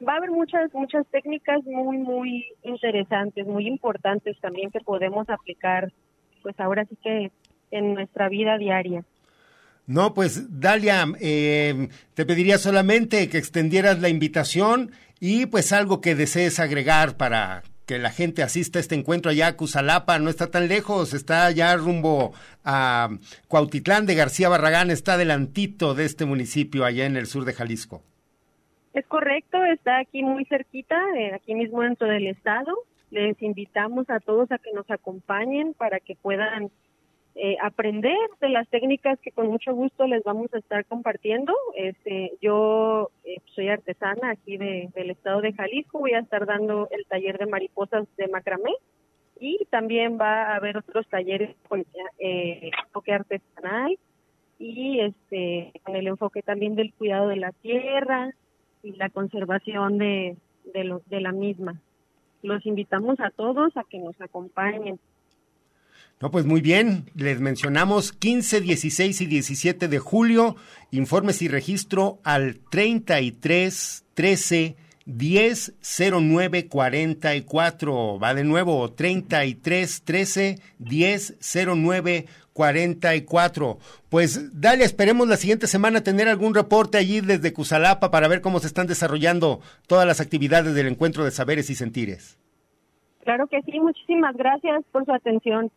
Va 0.07 0.13
a 0.13 0.15
haber 0.15 0.31
muchas, 0.31 0.73
muchas 0.73 1.05
técnicas 1.07 1.61
muy, 1.65 1.97
muy 1.97 2.45
interesantes, 2.61 3.45
muy 3.45 3.67
importantes 3.67 4.39
también 4.39 4.71
que 4.71 4.79
podemos 4.79 5.29
aplicar, 5.29 5.91
pues 6.41 6.57
ahora 6.57 6.85
sí 6.85 6.97
que 7.03 7.31
en 7.71 7.95
nuestra 7.95 8.29
vida 8.29 8.57
diaria. 8.57 9.03
No, 9.87 10.13
pues 10.13 10.57
Dalia, 10.61 11.03
te 11.19 12.25
pediría 12.25 12.57
solamente 12.57 13.27
que 13.27 13.39
extendieras 13.39 13.99
la 13.99 14.07
invitación 14.07 14.91
y 15.19 15.47
pues 15.47 15.73
algo 15.73 15.99
que 15.99 16.15
desees 16.15 16.61
agregar 16.61 17.17
para 17.17 17.63
que 17.85 17.99
la 17.99 18.09
gente 18.09 18.43
asista 18.43 18.79
a 18.79 18.81
este 18.81 18.95
encuentro 18.95 19.31
allá 19.31 19.47
a 19.47 19.57
Cusalapa, 19.57 20.19
no 20.19 20.29
está 20.29 20.49
tan 20.49 20.67
lejos, 20.67 21.13
está 21.13 21.49
ya 21.51 21.75
rumbo 21.75 22.33
a 22.63 23.09
Cuautitlán 23.47 24.05
de 24.05 24.15
García 24.15 24.49
Barragán, 24.49 24.89
está 24.89 25.13
adelantito 25.13 25.93
de 25.93 26.05
este 26.05 26.25
municipio 26.25 26.85
allá 26.85 27.05
en 27.05 27.17
el 27.17 27.25
sur 27.25 27.45
de 27.45 27.53
Jalisco. 27.53 28.01
Es 28.93 29.05
correcto, 29.07 29.63
está 29.65 29.99
aquí 29.99 30.21
muy 30.21 30.45
cerquita, 30.45 30.95
eh, 31.17 31.33
aquí 31.33 31.55
mismo 31.55 31.81
dentro 31.81 32.07
del 32.07 32.27
estado. 32.27 32.71
Les 33.09 33.41
invitamos 33.41 34.09
a 34.09 34.19
todos 34.19 34.51
a 34.51 34.59
que 34.59 34.71
nos 34.71 34.89
acompañen 34.89 35.73
para 35.73 35.99
que 35.99 36.15
puedan 36.15 36.71
eh, 37.35 37.57
aprender 37.61 38.15
de 38.41 38.49
las 38.49 38.67
técnicas 38.69 39.19
que 39.19 39.31
con 39.31 39.47
mucho 39.47 39.73
gusto 39.73 40.05
les 40.05 40.23
vamos 40.23 40.53
a 40.53 40.59
estar 40.59 40.85
compartiendo. 40.85 41.53
Este, 41.75 42.33
yo 42.41 43.09
eh, 43.23 43.37
soy 43.55 43.69
artesana 43.69 44.31
aquí 44.31 44.57
de, 44.57 44.89
del 44.93 45.09
estado 45.09 45.41
de 45.41 45.53
Jalisco, 45.53 45.99
voy 45.99 46.13
a 46.13 46.19
estar 46.19 46.45
dando 46.45 46.87
el 46.91 47.05
taller 47.05 47.39
de 47.39 47.47
mariposas 47.47 48.05
de 48.17 48.27
macramé 48.27 48.73
y 49.39 49.65
también 49.71 50.19
va 50.21 50.43
a 50.43 50.55
haber 50.57 50.77
otros 50.77 51.07
talleres 51.07 51.55
con 51.67 51.83
eh, 52.19 52.69
enfoque 52.85 53.13
artesanal 53.13 53.97
y 54.59 54.99
este 54.99 55.73
con 55.83 55.95
el 55.95 56.07
enfoque 56.07 56.43
también 56.43 56.75
del 56.75 56.93
cuidado 56.93 57.29
de 57.29 57.37
la 57.37 57.51
tierra 57.51 58.31
y 58.83 58.91
la 58.91 59.09
conservación 59.09 59.97
de, 59.97 60.37
de, 60.73 60.99
de 61.07 61.21
la 61.21 61.31
misma. 61.31 61.81
Los 62.43 62.65
invitamos 62.65 63.19
a 63.19 63.31
todos 63.31 63.75
a 63.75 63.83
que 63.85 63.97
nos 63.97 64.19
acompañen. 64.21 64.99
No, 66.23 66.31
pues 66.31 66.45
muy 66.45 66.61
bien, 66.61 67.11
les 67.15 67.41
mencionamos 67.41 68.13
15, 68.13 68.61
16 68.61 69.19
y 69.19 69.25
17 69.25 69.89
de 69.89 69.99
julio, 69.99 70.55
informes 70.89 71.41
y 71.41 71.49
registro 71.49 72.19
al 72.23 72.61
33 72.69 74.05
13 74.13 74.77
10 75.05 75.73
09 76.13 76.69
44. 76.69 78.19
Va 78.19 78.33
de 78.33 78.45
nuevo, 78.45 78.89
33 78.93 80.03
13 80.05 80.59
10 80.79 81.37
09 81.75 82.25
44. 82.53 83.77
Pues 84.07 84.61
dale, 84.61 84.85
esperemos 84.85 85.27
la 85.27 85.35
siguiente 85.35 85.67
semana 85.67 86.05
tener 86.05 86.29
algún 86.29 86.55
reporte 86.55 86.97
allí 86.97 87.19
desde 87.19 87.51
Cusalapa 87.51 88.11
para 88.11 88.29
ver 88.29 88.39
cómo 88.39 88.61
se 88.61 88.67
están 88.67 88.87
desarrollando 88.87 89.59
todas 89.87 90.07
las 90.07 90.21
actividades 90.21 90.73
del 90.73 90.87
encuentro 90.87 91.25
de 91.25 91.31
saberes 91.31 91.69
y 91.69 91.75
sentires. 91.75 92.37
Claro 93.25 93.47
que 93.47 93.61
sí, 93.63 93.77
muchísimas 93.77 94.37
gracias 94.37 94.85
por 94.93 95.03
su 95.03 95.11
atención. 95.11 95.69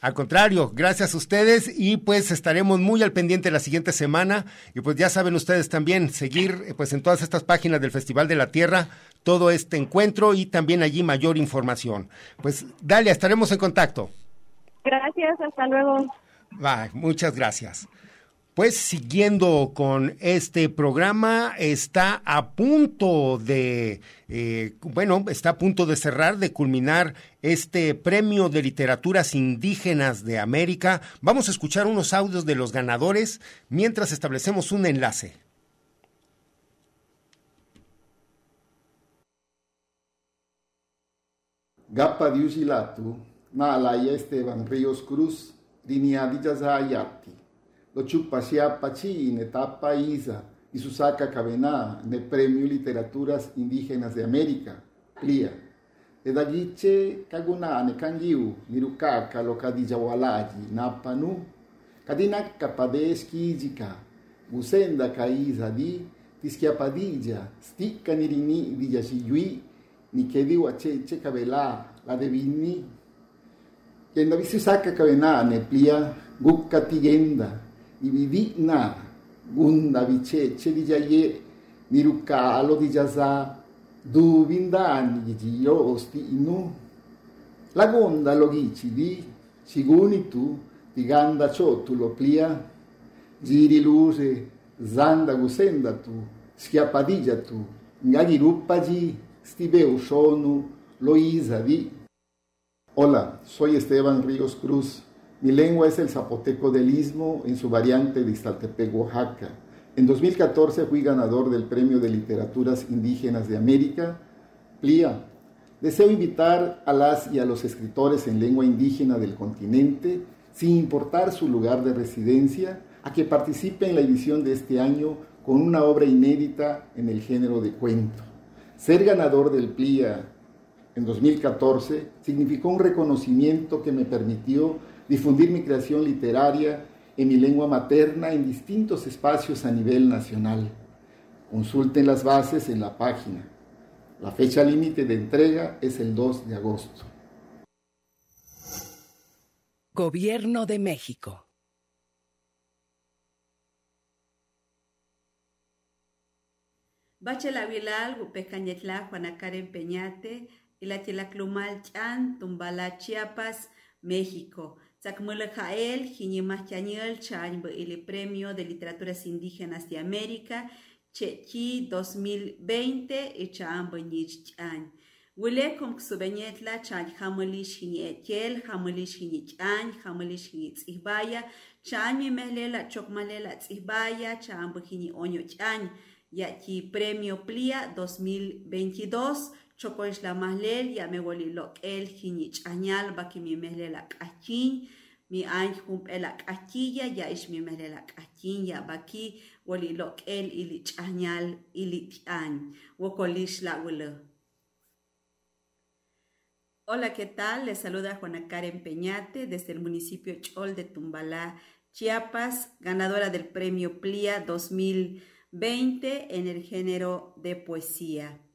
Al 0.00 0.14
contrario, 0.14 0.70
gracias 0.72 1.12
a 1.12 1.16
ustedes 1.16 1.72
y 1.76 1.96
pues 1.96 2.30
estaremos 2.30 2.78
muy 2.78 3.02
al 3.02 3.12
pendiente 3.12 3.50
la 3.50 3.58
siguiente 3.58 3.90
semana 3.90 4.46
y 4.72 4.80
pues 4.80 4.96
ya 4.96 5.08
saben 5.08 5.34
ustedes 5.34 5.68
también 5.68 6.10
seguir 6.10 6.62
eh, 6.68 6.74
pues 6.74 6.92
en 6.92 7.02
todas 7.02 7.20
estas 7.20 7.42
páginas 7.42 7.80
del 7.80 7.90
Festival 7.90 8.28
de 8.28 8.36
la 8.36 8.52
Tierra 8.52 8.88
todo 9.24 9.50
este 9.50 9.76
encuentro 9.76 10.34
y 10.34 10.46
también 10.46 10.82
allí 10.82 11.02
mayor 11.02 11.36
información. 11.36 12.08
Pues 12.40 12.64
Dalia, 12.80 13.10
estaremos 13.10 13.50
en 13.50 13.58
contacto. 13.58 14.10
Gracias, 14.84 15.40
hasta 15.40 15.66
luego. 15.66 16.06
Va, 16.64 16.88
muchas 16.92 17.34
gracias. 17.34 17.88
Pues 18.58 18.76
siguiendo 18.76 19.70
con 19.72 20.16
este 20.18 20.68
programa, 20.68 21.54
está 21.60 22.22
a 22.24 22.50
punto 22.56 23.38
de, 23.38 24.00
eh, 24.28 24.74
bueno, 24.80 25.24
está 25.28 25.50
a 25.50 25.58
punto 25.58 25.86
de 25.86 25.94
cerrar, 25.94 26.38
de 26.38 26.52
culminar 26.52 27.14
este 27.40 27.94
premio 27.94 28.48
de 28.48 28.62
literaturas 28.62 29.36
indígenas 29.36 30.24
de 30.24 30.40
América. 30.40 31.02
Vamos 31.20 31.46
a 31.46 31.52
escuchar 31.52 31.86
unos 31.86 32.12
audios 32.12 32.46
de 32.46 32.56
los 32.56 32.72
ganadores 32.72 33.40
mientras 33.68 34.10
establecemos 34.10 34.72
un 34.72 34.86
enlace. 34.86 35.36
Gapa 41.90 42.28
Diusilatu, 42.32 43.18
Nalaya 43.52 44.14
Esteban 44.14 44.66
Ríos 44.66 45.00
Cruz, 45.04 45.54
Diniadillazayati 45.84 47.38
lo 47.38 47.47
lo 47.98 48.04
chupa 48.04 48.40
sia 48.40 48.78
Ochupa 48.80 49.08
in 49.08 49.38
Netapa 49.38 49.92
Isa 49.94 50.44
y 50.72 50.78
Susaka 50.78 51.28
Cabená, 51.30 52.00
en 52.04 52.14
el 52.14 52.22
Premio 52.22 52.64
Literaturas 52.64 53.50
Indígenas 53.56 54.14
de 54.14 54.22
América, 54.22 54.80
Plia. 55.20 55.50
E 56.22 56.32
da 56.32 56.44
CLIA. 56.44 56.70
Edagiche 56.70 57.26
Kaguna 57.28 57.82
Nekangiu, 57.82 58.54
Mirukaka 58.68 59.42
Lokadijawalaji, 59.42 60.72
Napanu, 60.72 61.44
Kadina 62.06 62.42
Kapades 62.56 63.24
Kijika, 63.24 63.96
Gusenda 64.48 65.10
Kaiza 65.10 65.68
di, 65.70 66.06
Tisquiapadilla, 66.40 67.50
Stika 67.58 68.14
Nirini 68.14 68.76
di 68.76 68.86
Dijashiyui, 68.86 69.62
Nikediwa 70.12 70.76
Cheche 70.76 71.18
Cabelá, 71.20 71.84
la 72.06 72.16
Devini, 72.16 72.84
Yendavisi 74.14 74.58
Susaka 74.58 74.92
Cabená, 74.92 75.42
Neplia, 75.42 76.14
Gukkatigenda, 76.40 77.66
plia 78.00 78.06
gukka 78.06 78.06
tigenda 78.06 78.06
ividina 78.06 78.94
gunda 79.50 80.04
viceche 80.04 80.72
di 80.72 80.84
jaye 80.84 81.40
nirukalo 81.88 82.76
di 82.76 82.88
jaza 82.88 83.56
du 84.02 84.44
vindani 84.44 85.34
di 85.34 85.66
osti 85.66 86.18
inu 86.18 86.72
la 87.72 87.86
gonda 87.86 88.34
lo 88.34 88.48
gici 88.50 88.92
di 88.92 89.24
siguni 89.64 90.28
tu 90.28 90.58
di 90.92 91.04
ganda 91.04 91.50
ciottu 91.50 91.94
lo 91.94 92.08
plia. 92.08 92.76
Giri 93.40 93.80
luce 93.80 94.50
zanda 94.82 95.34
gusenda 95.34 95.92
tu 95.92 96.10
schiappadija 96.56 97.36
tu. 97.36 97.64
Ngagi 98.04 98.38
ruppaji 98.38 99.16
stibeu 99.42 99.98
shonu 99.98 100.68
lo 100.98 101.16
isa 101.16 101.60
di 101.60 101.90
Hola, 102.94 103.38
soy 103.44 103.76
Esteban 103.76 104.22
Ríos 104.26 104.56
Cruz 104.58 105.02
mi 105.40 105.52
lengua 105.52 105.86
es 105.86 105.98
el 106.00 106.08
zapoteco 106.08 106.70
del 106.70 106.90
Istmo 106.90 107.42
en 107.46 107.56
su 107.56 107.70
variante 107.70 108.24
de 108.24 108.32
Iztaltepec, 108.32 108.92
Oaxaca. 108.92 109.48
En 109.94 110.06
2014 110.06 110.86
fui 110.86 111.00
ganador 111.00 111.48
del 111.48 111.64
Premio 111.64 112.00
de 112.00 112.08
Literaturas 112.08 112.86
Indígenas 112.90 113.48
de 113.48 113.56
América, 113.56 114.18
PLIA. 114.80 115.26
Deseo 115.80 116.10
invitar 116.10 116.82
a 116.84 116.92
las 116.92 117.32
y 117.32 117.38
a 117.38 117.44
los 117.44 117.64
escritores 117.64 118.26
en 118.26 118.40
lengua 118.40 118.64
indígena 118.64 119.16
del 119.16 119.36
continente, 119.36 120.22
sin 120.52 120.76
importar 120.76 121.30
su 121.30 121.48
lugar 121.48 121.84
de 121.84 121.94
residencia, 121.94 122.80
a 123.04 123.12
que 123.12 123.24
participen 123.24 123.90
en 123.90 123.94
la 123.94 124.00
edición 124.00 124.42
de 124.42 124.54
este 124.54 124.80
año 124.80 125.18
con 125.46 125.62
una 125.62 125.84
obra 125.84 126.04
inédita 126.04 126.88
en 126.96 127.08
el 127.08 127.20
género 127.20 127.60
de 127.60 127.72
cuento. 127.72 128.24
Ser 128.76 129.04
ganador 129.04 129.52
del 129.52 129.68
PLIA 129.68 130.24
en 130.96 131.04
2014 131.04 132.08
significó 132.22 132.70
un 132.70 132.80
reconocimiento 132.80 133.84
que 133.84 133.92
me 133.92 134.04
permitió 134.04 134.78
difundir 135.08 135.50
mi 135.50 135.62
creación 135.62 136.04
literaria 136.04 136.84
en 137.16 137.28
mi 137.28 137.36
lengua 137.36 137.66
materna 137.66 138.32
en 138.32 138.46
distintos 138.46 139.06
espacios 139.06 139.64
a 139.64 139.72
nivel 139.72 140.08
nacional. 140.08 140.70
Consulten 141.50 142.06
las 142.06 142.22
bases 142.22 142.68
en 142.68 142.80
la 142.80 142.96
página. 142.96 143.48
La 144.20 144.30
fecha 144.32 144.62
límite 144.62 145.04
de 145.04 145.14
entrega 145.14 145.78
es 145.80 145.98
el 145.98 146.14
2 146.14 146.48
de 146.48 146.54
agosto. 146.54 147.04
Gobierno 149.92 150.66
de 150.66 150.78
México. 150.78 151.48
Bachela 157.20 157.66
Vilal, 157.66 158.16
Gupecañetla, 158.18 159.08
Juanacaren 159.08 159.72
Peñate, 159.72 160.48
y 160.80 160.86
la 160.86 161.02
Chelaclumal 161.02 161.82
Chan, 161.82 162.38
Tumbala 162.38 162.98
Chiapas, 162.98 163.70
México. 164.00 164.76
Tzakmulajael, 165.00 166.04
Jinimachanyel, 166.14 167.18
Chanbo, 167.20 167.68
el 167.68 168.04
Premio 168.04 168.54
de 168.54 168.64
Literaturas 168.64 169.26
Indígenas 169.26 169.88
de 169.88 169.98
América, 169.98 170.70
Chechi 171.12 171.88
2020, 171.90 173.34
y 173.36 173.48
Chambo 173.50 173.96
Nich 173.96 174.44
Chan. 174.44 174.92
Wile 175.38 175.76
kom 175.78 175.94
ksubenyetla 175.94 176.82
chan 176.82 177.12
hamalish 177.20 177.78
hini 177.78 178.00
etiel, 178.10 178.60
hamalish 178.66 179.18
hini 179.20 179.46
chan, 179.46 179.92
hamalish 180.02 180.50
hini 180.50 180.72
tzihbaya, 180.74 181.44
chan 181.84 182.18
mi 182.18 182.28
mehlela 182.30 182.90
chokmalela 182.90 183.54
tzihbaya, 183.56 184.40
chambo 184.40 184.80
hini 184.80 185.12
oño 185.12 185.42
chan, 185.46 185.90
yaki 186.32 186.90
premio 186.90 187.36
plia 187.46 187.94
2022, 187.94 189.52
chokoish 189.78 190.22
la 190.22 190.34
mahlel 190.34 190.86
ya 190.98 191.06
me 191.06 191.18
woli 191.20 191.52
lok 191.58 191.78
el 191.82 192.06
hini 192.06 192.50
chanyal 192.50 193.14
baki 193.16 193.38
mi 193.40 193.56
mehlela 193.56 194.08
kachin, 194.08 194.88
mi 195.30 195.44
ay 195.44 195.70
hump 195.86 196.08
el 196.10 196.24
kachilla 196.46 197.06
ya 197.06 197.30
ish 197.30 197.48
mi 197.48 197.60
mehlela 197.60 198.02
kachin 198.12 198.66
ya 198.66 198.82
baki 198.82 199.24
woli 199.66 199.90
lok 200.00 200.16
el 200.26 200.46
ili 200.50 200.82
chanyal 200.82 201.46
ili 201.74 202.00
tian, 202.10 202.74
wokolish 202.98 203.62
la 203.62 203.76
wile. 203.84 204.10
Hola, 206.90 207.12
¿qué 207.12 207.26
tal? 207.26 207.66
Les 207.66 207.78
saluda 207.78 208.16
Juana 208.16 208.48
Karen 208.48 208.82
Peñate 208.82 209.46
desde 209.46 209.72
el 209.72 209.80
municipio 209.80 210.34
Chol 210.40 210.74
de 210.74 210.84
Tumbalá, 210.84 211.60
Chiapas, 211.92 212.70
ganadora 212.80 213.28
del 213.28 213.46
premio 213.46 214.00
PLIA 214.00 214.40
2020 214.40 216.34
en 216.34 216.46
el 216.46 216.62
género 216.62 217.34
de 217.36 217.56
poesía. 217.56 218.47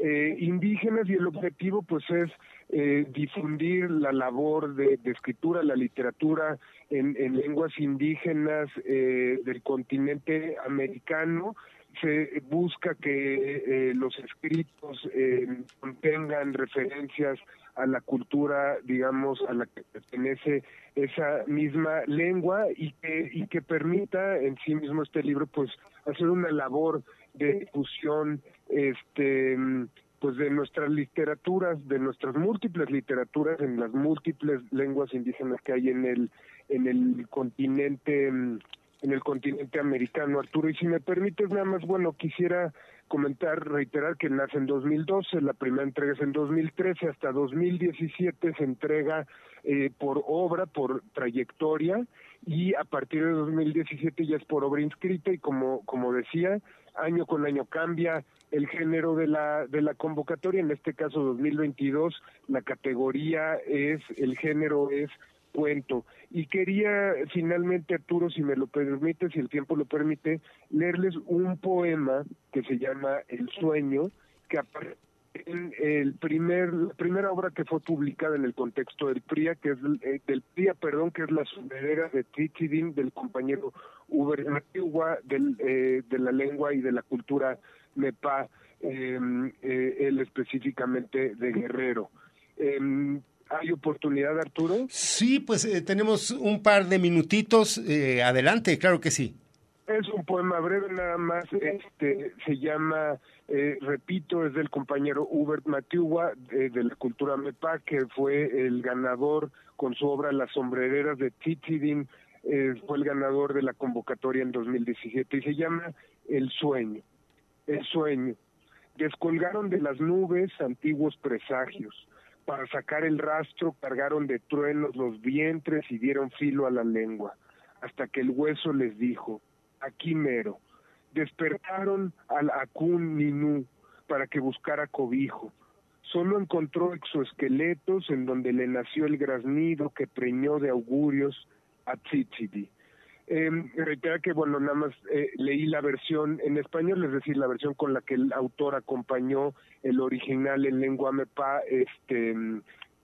eh, 0.00 0.36
indígenas 0.38 1.08
y 1.08 1.14
el 1.14 1.26
objetivo 1.26 1.82
pues 1.82 2.04
es 2.10 2.30
eh, 2.70 3.06
difundir 3.14 3.90
la 3.90 4.12
labor 4.12 4.74
de, 4.74 4.98
escritura, 5.04 5.62
la 5.62 5.74
literatura 5.74 6.58
en, 6.90 7.14
lenguas 7.34 7.72
indígenas 7.78 8.68
eh, 8.84 9.40
del 9.42 9.62
continente 9.62 10.56
americano. 10.66 11.56
Se 12.02 12.42
busca 12.50 12.94
que 12.94 13.88
eh, 13.88 13.94
los 13.94 14.18
escritos 14.18 15.08
contengan 15.80 16.52
referencias 16.52 17.38
a 17.74 17.86
la 17.86 18.02
cultura, 18.02 18.76
digamos, 18.84 19.40
a 19.48 19.54
la 19.54 19.64
que 19.64 19.82
pertenece 19.84 20.62
esa 20.94 21.44
misma 21.46 22.02
lengua 22.06 22.66
y 22.76 22.92
que, 23.00 23.30
y 23.32 23.46
que 23.46 23.62
permita 23.62 24.36
en 24.36 24.56
sí 24.66 24.74
mismo 24.74 25.04
este 25.04 25.22
libro, 25.22 25.46
pues, 25.46 25.70
hacer 26.04 26.28
una 26.28 26.50
labor 26.50 27.02
de 27.34 27.60
difusión, 27.60 28.42
este, 28.68 29.56
pues 30.20 30.36
de 30.36 30.50
nuestras 30.50 30.90
literaturas, 30.90 31.86
de 31.88 31.98
nuestras 31.98 32.34
múltiples 32.34 32.90
literaturas 32.90 33.60
en 33.60 33.78
las 33.78 33.92
múltiples 33.92 34.60
lenguas 34.72 35.12
indígenas 35.14 35.60
que 35.62 35.72
hay 35.72 35.88
en 35.88 36.04
el 36.04 36.30
en 36.68 36.86
el 36.86 37.28
continente 37.28 38.30
en 39.00 39.12
el 39.12 39.20
continente 39.20 39.78
americano, 39.78 40.40
Arturo. 40.40 40.68
Y 40.68 40.74
si 40.74 40.86
me 40.86 41.00
permites 41.00 41.50
nada 41.50 41.64
más, 41.64 41.82
bueno, 41.82 42.14
quisiera 42.14 42.72
comentar, 43.06 43.66
reiterar 43.66 44.16
que 44.16 44.28
nace 44.28 44.58
en 44.58 44.66
2012, 44.66 45.40
la 45.40 45.54
primera 45.54 45.84
entrega 45.84 46.12
es 46.12 46.20
en 46.20 46.32
2013, 46.32 47.08
hasta 47.08 47.32
2017 47.32 48.54
se 48.54 48.64
entrega 48.64 49.26
eh, 49.64 49.90
por 49.96 50.22
obra, 50.26 50.66
por 50.66 51.02
trayectoria, 51.14 52.04
y 52.44 52.74
a 52.74 52.84
partir 52.84 53.24
de 53.24 53.30
2017 53.30 54.26
ya 54.26 54.36
es 54.36 54.44
por 54.44 54.64
obra 54.64 54.82
inscrita 54.82 55.32
y 55.32 55.38
como, 55.38 55.84
como 55.84 56.12
decía, 56.12 56.58
año 57.00 57.26
con 57.26 57.46
año 57.46 57.64
cambia 57.64 58.24
el 58.50 58.66
género 58.68 59.14
de 59.14 59.26
la, 59.26 59.66
de 59.66 59.82
la 59.82 59.94
convocatoria, 59.94 60.60
en 60.60 60.70
este 60.70 60.94
caso 60.94 61.22
2022, 61.22 62.22
la 62.48 62.62
categoría 62.62 63.56
es, 63.56 64.00
el 64.16 64.36
género 64.38 64.90
es 64.90 65.10
cuento. 65.52 66.04
Y 66.30 66.46
quería 66.46 67.14
finalmente, 67.32 67.94
Arturo, 67.94 68.30
si 68.30 68.42
me 68.42 68.56
lo 68.56 68.66
permite, 68.66 69.28
si 69.30 69.38
el 69.38 69.48
tiempo 69.48 69.76
lo 69.76 69.84
permite, 69.84 70.40
leerles 70.70 71.16
un 71.26 71.58
poema 71.58 72.24
que 72.52 72.62
se 72.62 72.78
llama 72.78 73.18
El 73.28 73.48
sueño, 73.50 74.10
que 74.48 74.58
aparece 74.58 75.07
en 75.34 75.72
el 75.78 76.14
primer, 76.14 76.72
la 76.72 76.94
primera 76.94 77.30
obra 77.30 77.50
que 77.50 77.64
fue 77.64 77.80
publicada 77.80 78.36
en 78.36 78.44
el 78.44 78.54
contexto 78.54 79.08
del 79.08 79.20
PRIA, 79.20 79.54
que 79.54 79.70
es 79.70 79.78
eh, 80.02 80.20
del 80.26 80.42
PRIA, 80.42 80.74
perdón, 80.74 81.10
que 81.10 81.22
es 81.22 81.30
la 81.30 81.44
sombrerera 81.44 82.08
de 82.08 82.24
Titidin 82.24 82.94
del 82.94 83.12
compañero 83.12 83.72
Uber 84.08 84.44
del, 85.24 85.56
eh, 85.58 86.02
de 86.08 86.18
la 86.18 86.32
lengua 86.32 86.72
y 86.74 86.80
de 86.80 86.92
la 86.92 87.02
cultura 87.02 87.58
mepa, 87.94 88.48
em, 88.80 89.52
eh, 89.62 89.96
él 90.00 90.20
específicamente 90.20 91.34
de 91.34 91.52
Guerrero. 91.52 92.10
Em, 92.56 93.20
¿Hay 93.50 93.72
oportunidad, 93.72 94.38
Arturo? 94.38 94.86
Sí, 94.90 95.40
pues 95.40 95.64
eh, 95.64 95.80
tenemos 95.80 96.30
un 96.32 96.62
par 96.62 96.86
de 96.86 96.98
minutitos. 96.98 97.78
Adelante, 97.78 98.78
claro 98.78 99.00
que 99.00 99.10
sí. 99.10 99.34
Es 99.88 100.06
un 100.10 100.22
poema 100.26 100.60
breve 100.60 100.92
nada 100.92 101.16
más, 101.16 101.46
este, 101.50 102.34
se 102.44 102.58
llama, 102.58 103.18
eh, 103.48 103.78
repito, 103.80 104.44
es 104.44 104.52
del 104.52 104.68
compañero 104.68 105.26
Hubert 105.30 105.64
Matiugua 105.64 106.32
de, 106.50 106.70
la 106.84 106.94
cultura 106.96 107.38
MEPA, 107.38 107.78
que 107.78 108.06
fue 108.14 108.66
el 108.66 108.82
ganador 108.82 109.50
con 109.76 109.94
su 109.94 110.06
obra 110.06 110.30
Las 110.30 110.52
sombrereras 110.52 111.16
de 111.16 111.30
Titidin, 111.30 112.06
fue 112.86 112.98
el 112.98 113.04
ganador 113.04 113.54
de 113.54 113.62
la 113.62 113.72
convocatoria 113.72 114.42
en 114.42 114.52
2017 114.52 115.38
y 115.38 115.42
se 115.42 115.54
llama 115.54 115.94
El 116.28 116.50
sueño, 116.50 117.00
el 117.66 117.82
sueño. 117.86 118.34
Descolgaron 118.96 119.70
de 119.70 119.80
las 119.80 119.98
nubes 120.00 120.50
antiguos 120.60 121.16
presagios, 121.16 122.06
para 122.44 122.66
sacar 122.66 123.04
el 123.04 123.18
rastro 123.18 123.74
cargaron 123.80 124.26
de 124.26 124.38
truenos 124.38 124.94
los 124.96 125.18
vientres 125.22 125.90
y 125.90 125.96
dieron 125.96 126.30
filo 126.32 126.66
a 126.66 126.70
la 126.70 126.84
lengua, 126.84 127.34
hasta 127.80 128.06
que 128.06 128.20
el 128.20 128.30
hueso 128.30 128.74
les 128.74 128.98
dijo, 128.98 129.40
aquí 129.80 130.14
mero. 130.14 130.58
Despertaron 131.12 132.12
al 132.28 132.50
Akun 132.50 133.16
Ninu 133.16 133.64
para 134.06 134.26
que 134.26 134.40
buscara 134.40 134.86
cobijo. 134.86 135.52
Solo 136.02 136.40
encontró 136.40 136.94
exoesqueletos 136.94 138.08
en 138.10 138.24
donde 138.24 138.52
le 138.52 138.66
nació 138.66 139.06
el 139.06 139.18
graznido 139.18 139.90
que 139.90 140.06
preñó 140.06 140.58
de 140.58 140.70
augurios 140.70 141.46
a 141.84 141.96
Tzitzidi. 141.96 142.70
Eh, 143.30 143.50
reitera 143.76 144.18
que, 144.20 144.32
bueno, 144.32 144.58
nada 144.58 144.74
más 144.74 144.94
eh, 145.12 145.30
leí 145.36 145.66
la 145.66 145.82
versión 145.82 146.40
en 146.42 146.56
español, 146.56 147.04
es 147.04 147.12
decir, 147.12 147.36
la 147.36 147.46
versión 147.46 147.74
con 147.74 147.92
la 147.92 148.00
que 148.00 148.14
el 148.14 148.32
autor 148.32 148.74
acompañó 148.74 149.52
el 149.82 150.00
original 150.00 150.64
en 150.64 150.80
lengua 150.80 151.12
mepa, 151.12 151.60
este, 151.68 152.34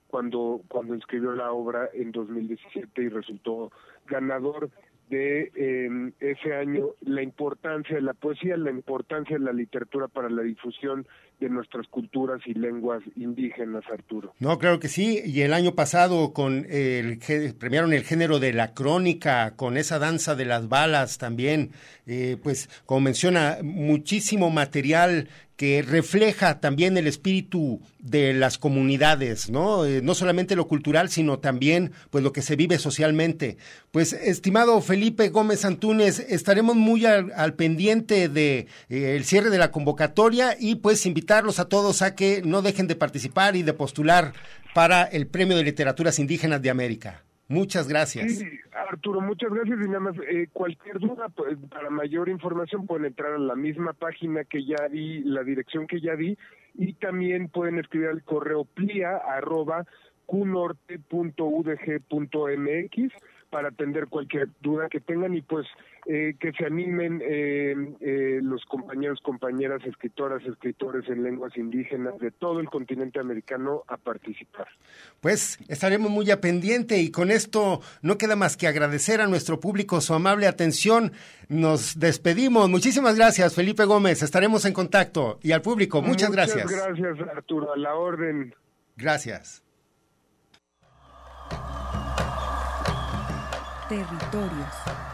cuando, 0.06 0.62
cuando 0.68 0.94
escribió 0.94 1.32
la 1.32 1.52
obra 1.52 1.90
en 1.92 2.10
2017 2.10 3.02
y 3.02 3.08
resultó 3.10 3.70
ganador 4.06 4.70
de 5.10 5.50
em, 5.54 6.12
ese 6.20 6.54
año 6.54 6.88
la 7.02 7.22
importancia 7.22 7.96
de 7.96 8.02
la 8.02 8.14
poesía, 8.14 8.56
la 8.56 8.70
importancia 8.70 9.38
de 9.38 9.44
la 9.44 9.52
literatura 9.52 10.08
para 10.08 10.28
la 10.28 10.42
difusión 10.42 11.06
de 11.40 11.48
nuestras 11.48 11.86
culturas 11.88 12.40
y 12.46 12.54
lenguas 12.54 13.02
indígenas, 13.16 13.84
Arturo. 13.92 14.32
No, 14.38 14.58
claro 14.58 14.78
que 14.78 14.88
sí. 14.88 15.20
Y 15.24 15.42
el 15.42 15.52
año 15.52 15.74
pasado 15.74 16.32
con 16.32 16.66
el 16.70 17.18
premiaron 17.58 17.92
el 17.92 18.04
género 18.04 18.38
de 18.38 18.52
la 18.52 18.72
crónica, 18.72 19.54
con 19.56 19.76
esa 19.76 19.98
danza 19.98 20.34
de 20.34 20.44
las 20.44 20.68
balas 20.68 21.18
también. 21.18 21.70
Eh, 22.06 22.36
pues, 22.42 22.68
como 22.86 23.00
menciona, 23.00 23.58
muchísimo 23.62 24.50
material 24.50 25.28
que 25.56 25.82
refleja 25.82 26.58
también 26.60 26.96
el 26.96 27.06
espíritu 27.06 27.80
de 28.00 28.34
las 28.34 28.58
comunidades, 28.58 29.50
¿no? 29.50 29.84
Eh, 29.84 30.02
no 30.02 30.14
solamente 30.14 30.56
lo 30.56 30.66
cultural, 30.66 31.10
sino 31.10 31.38
también 31.38 31.92
pues 32.10 32.24
lo 32.24 32.32
que 32.32 32.42
se 32.42 32.56
vive 32.56 32.78
socialmente. 32.78 33.56
Pues, 33.92 34.12
estimado 34.12 34.80
Felipe 34.80 35.28
Gómez 35.28 35.64
Antúnez, 35.64 36.18
estaremos 36.18 36.74
muy 36.74 37.06
al, 37.06 37.54
pendiente 37.54 38.28
de 38.28 38.66
eh, 38.88 39.16
el 39.16 39.24
cierre 39.24 39.50
de 39.50 39.58
la 39.58 39.70
convocatoria 39.70 40.56
y 40.58 40.76
pues 40.76 41.06
invitarlos 41.06 41.60
a 41.60 41.68
todos 41.68 42.02
a 42.02 42.14
que 42.14 42.42
no 42.44 42.62
dejen 42.62 42.88
de 42.88 42.96
participar 42.96 43.54
y 43.54 43.62
de 43.62 43.74
postular 43.74 44.32
para 44.74 45.04
el 45.04 45.28
Premio 45.28 45.56
de 45.56 45.62
Literaturas 45.62 46.18
Indígenas 46.18 46.60
de 46.62 46.70
América. 46.70 47.22
Muchas 47.48 47.88
gracias. 47.88 48.42
Arturo, 48.72 49.20
muchas 49.20 49.52
gracias 49.52 49.78
y 49.84 49.88
nada 49.88 50.00
más, 50.00 50.14
eh, 50.28 50.48
cualquier 50.52 50.98
duda, 50.98 51.28
pues, 51.28 51.58
para 51.68 51.90
mayor 51.90 52.28
información 52.28 52.86
pueden 52.86 53.06
entrar 53.06 53.34
a 53.34 53.38
la 53.38 53.54
misma 53.54 53.92
página 53.92 54.44
que 54.44 54.64
ya 54.64 54.88
di, 54.90 55.22
la 55.24 55.44
dirección 55.44 55.86
que 55.86 56.00
ya 56.00 56.16
di, 56.16 56.36
y 56.74 56.94
también 56.94 57.48
pueden 57.48 57.78
escribir 57.78 58.08
al 58.08 58.22
correo 58.22 58.64
plia 58.64 59.16
arroba 59.16 59.84
qnorte.udg.mx 60.26 63.12
para 63.50 63.68
atender 63.68 64.08
cualquier 64.08 64.48
duda 64.60 64.88
que 64.88 65.00
tengan 65.00 65.34
y 65.34 65.42
pues 65.42 65.66
eh, 66.06 66.34
que 66.38 66.52
se 66.52 66.66
animen 66.66 67.22
eh, 67.24 67.74
eh, 68.00 68.40
los 68.42 68.62
compañeros, 68.66 69.20
compañeras, 69.22 69.80
escritoras, 69.86 70.42
escritores 70.44 71.08
en 71.08 71.22
lenguas 71.22 71.56
indígenas 71.56 72.18
de 72.18 72.30
todo 72.30 72.60
el 72.60 72.68
continente 72.68 73.20
americano 73.20 73.84
a 73.88 73.96
participar. 73.96 74.68
Pues 75.20 75.58
estaremos 75.68 76.10
muy 76.10 76.30
a 76.30 76.42
pendiente 76.42 76.98
y 76.98 77.10
con 77.10 77.30
esto 77.30 77.80
no 78.02 78.18
queda 78.18 78.36
más 78.36 78.58
que 78.58 78.66
agradecer 78.66 79.22
a 79.22 79.26
nuestro 79.26 79.60
público 79.60 80.02
su 80.02 80.12
amable 80.12 80.46
atención. 80.46 81.12
Nos 81.48 81.98
despedimos. 81.98 82.68
Muchísimas 82.68 83.16
gracias, 83.16 83.54
Felipe 83.54 83.86
Gómez. 83.86 84.22
Estaremos 84.22 84.66
en 84.66 84.74
contacto 84.74 85.38
y 85.42 85.52
al 85.52 85.62
público, 85.62 86.02
muchas, 86.02 86.28
muchas 86.28 86.54
gracias. 86.54 86.70
Gracias, 86.70 87.28
Arturo. 87.28 87.72
A 87.72 87.78
la 87.78 87.94
orden. 87.94 88.54
Gracias. 88.96 89.62
Territorios. 93.88 95.13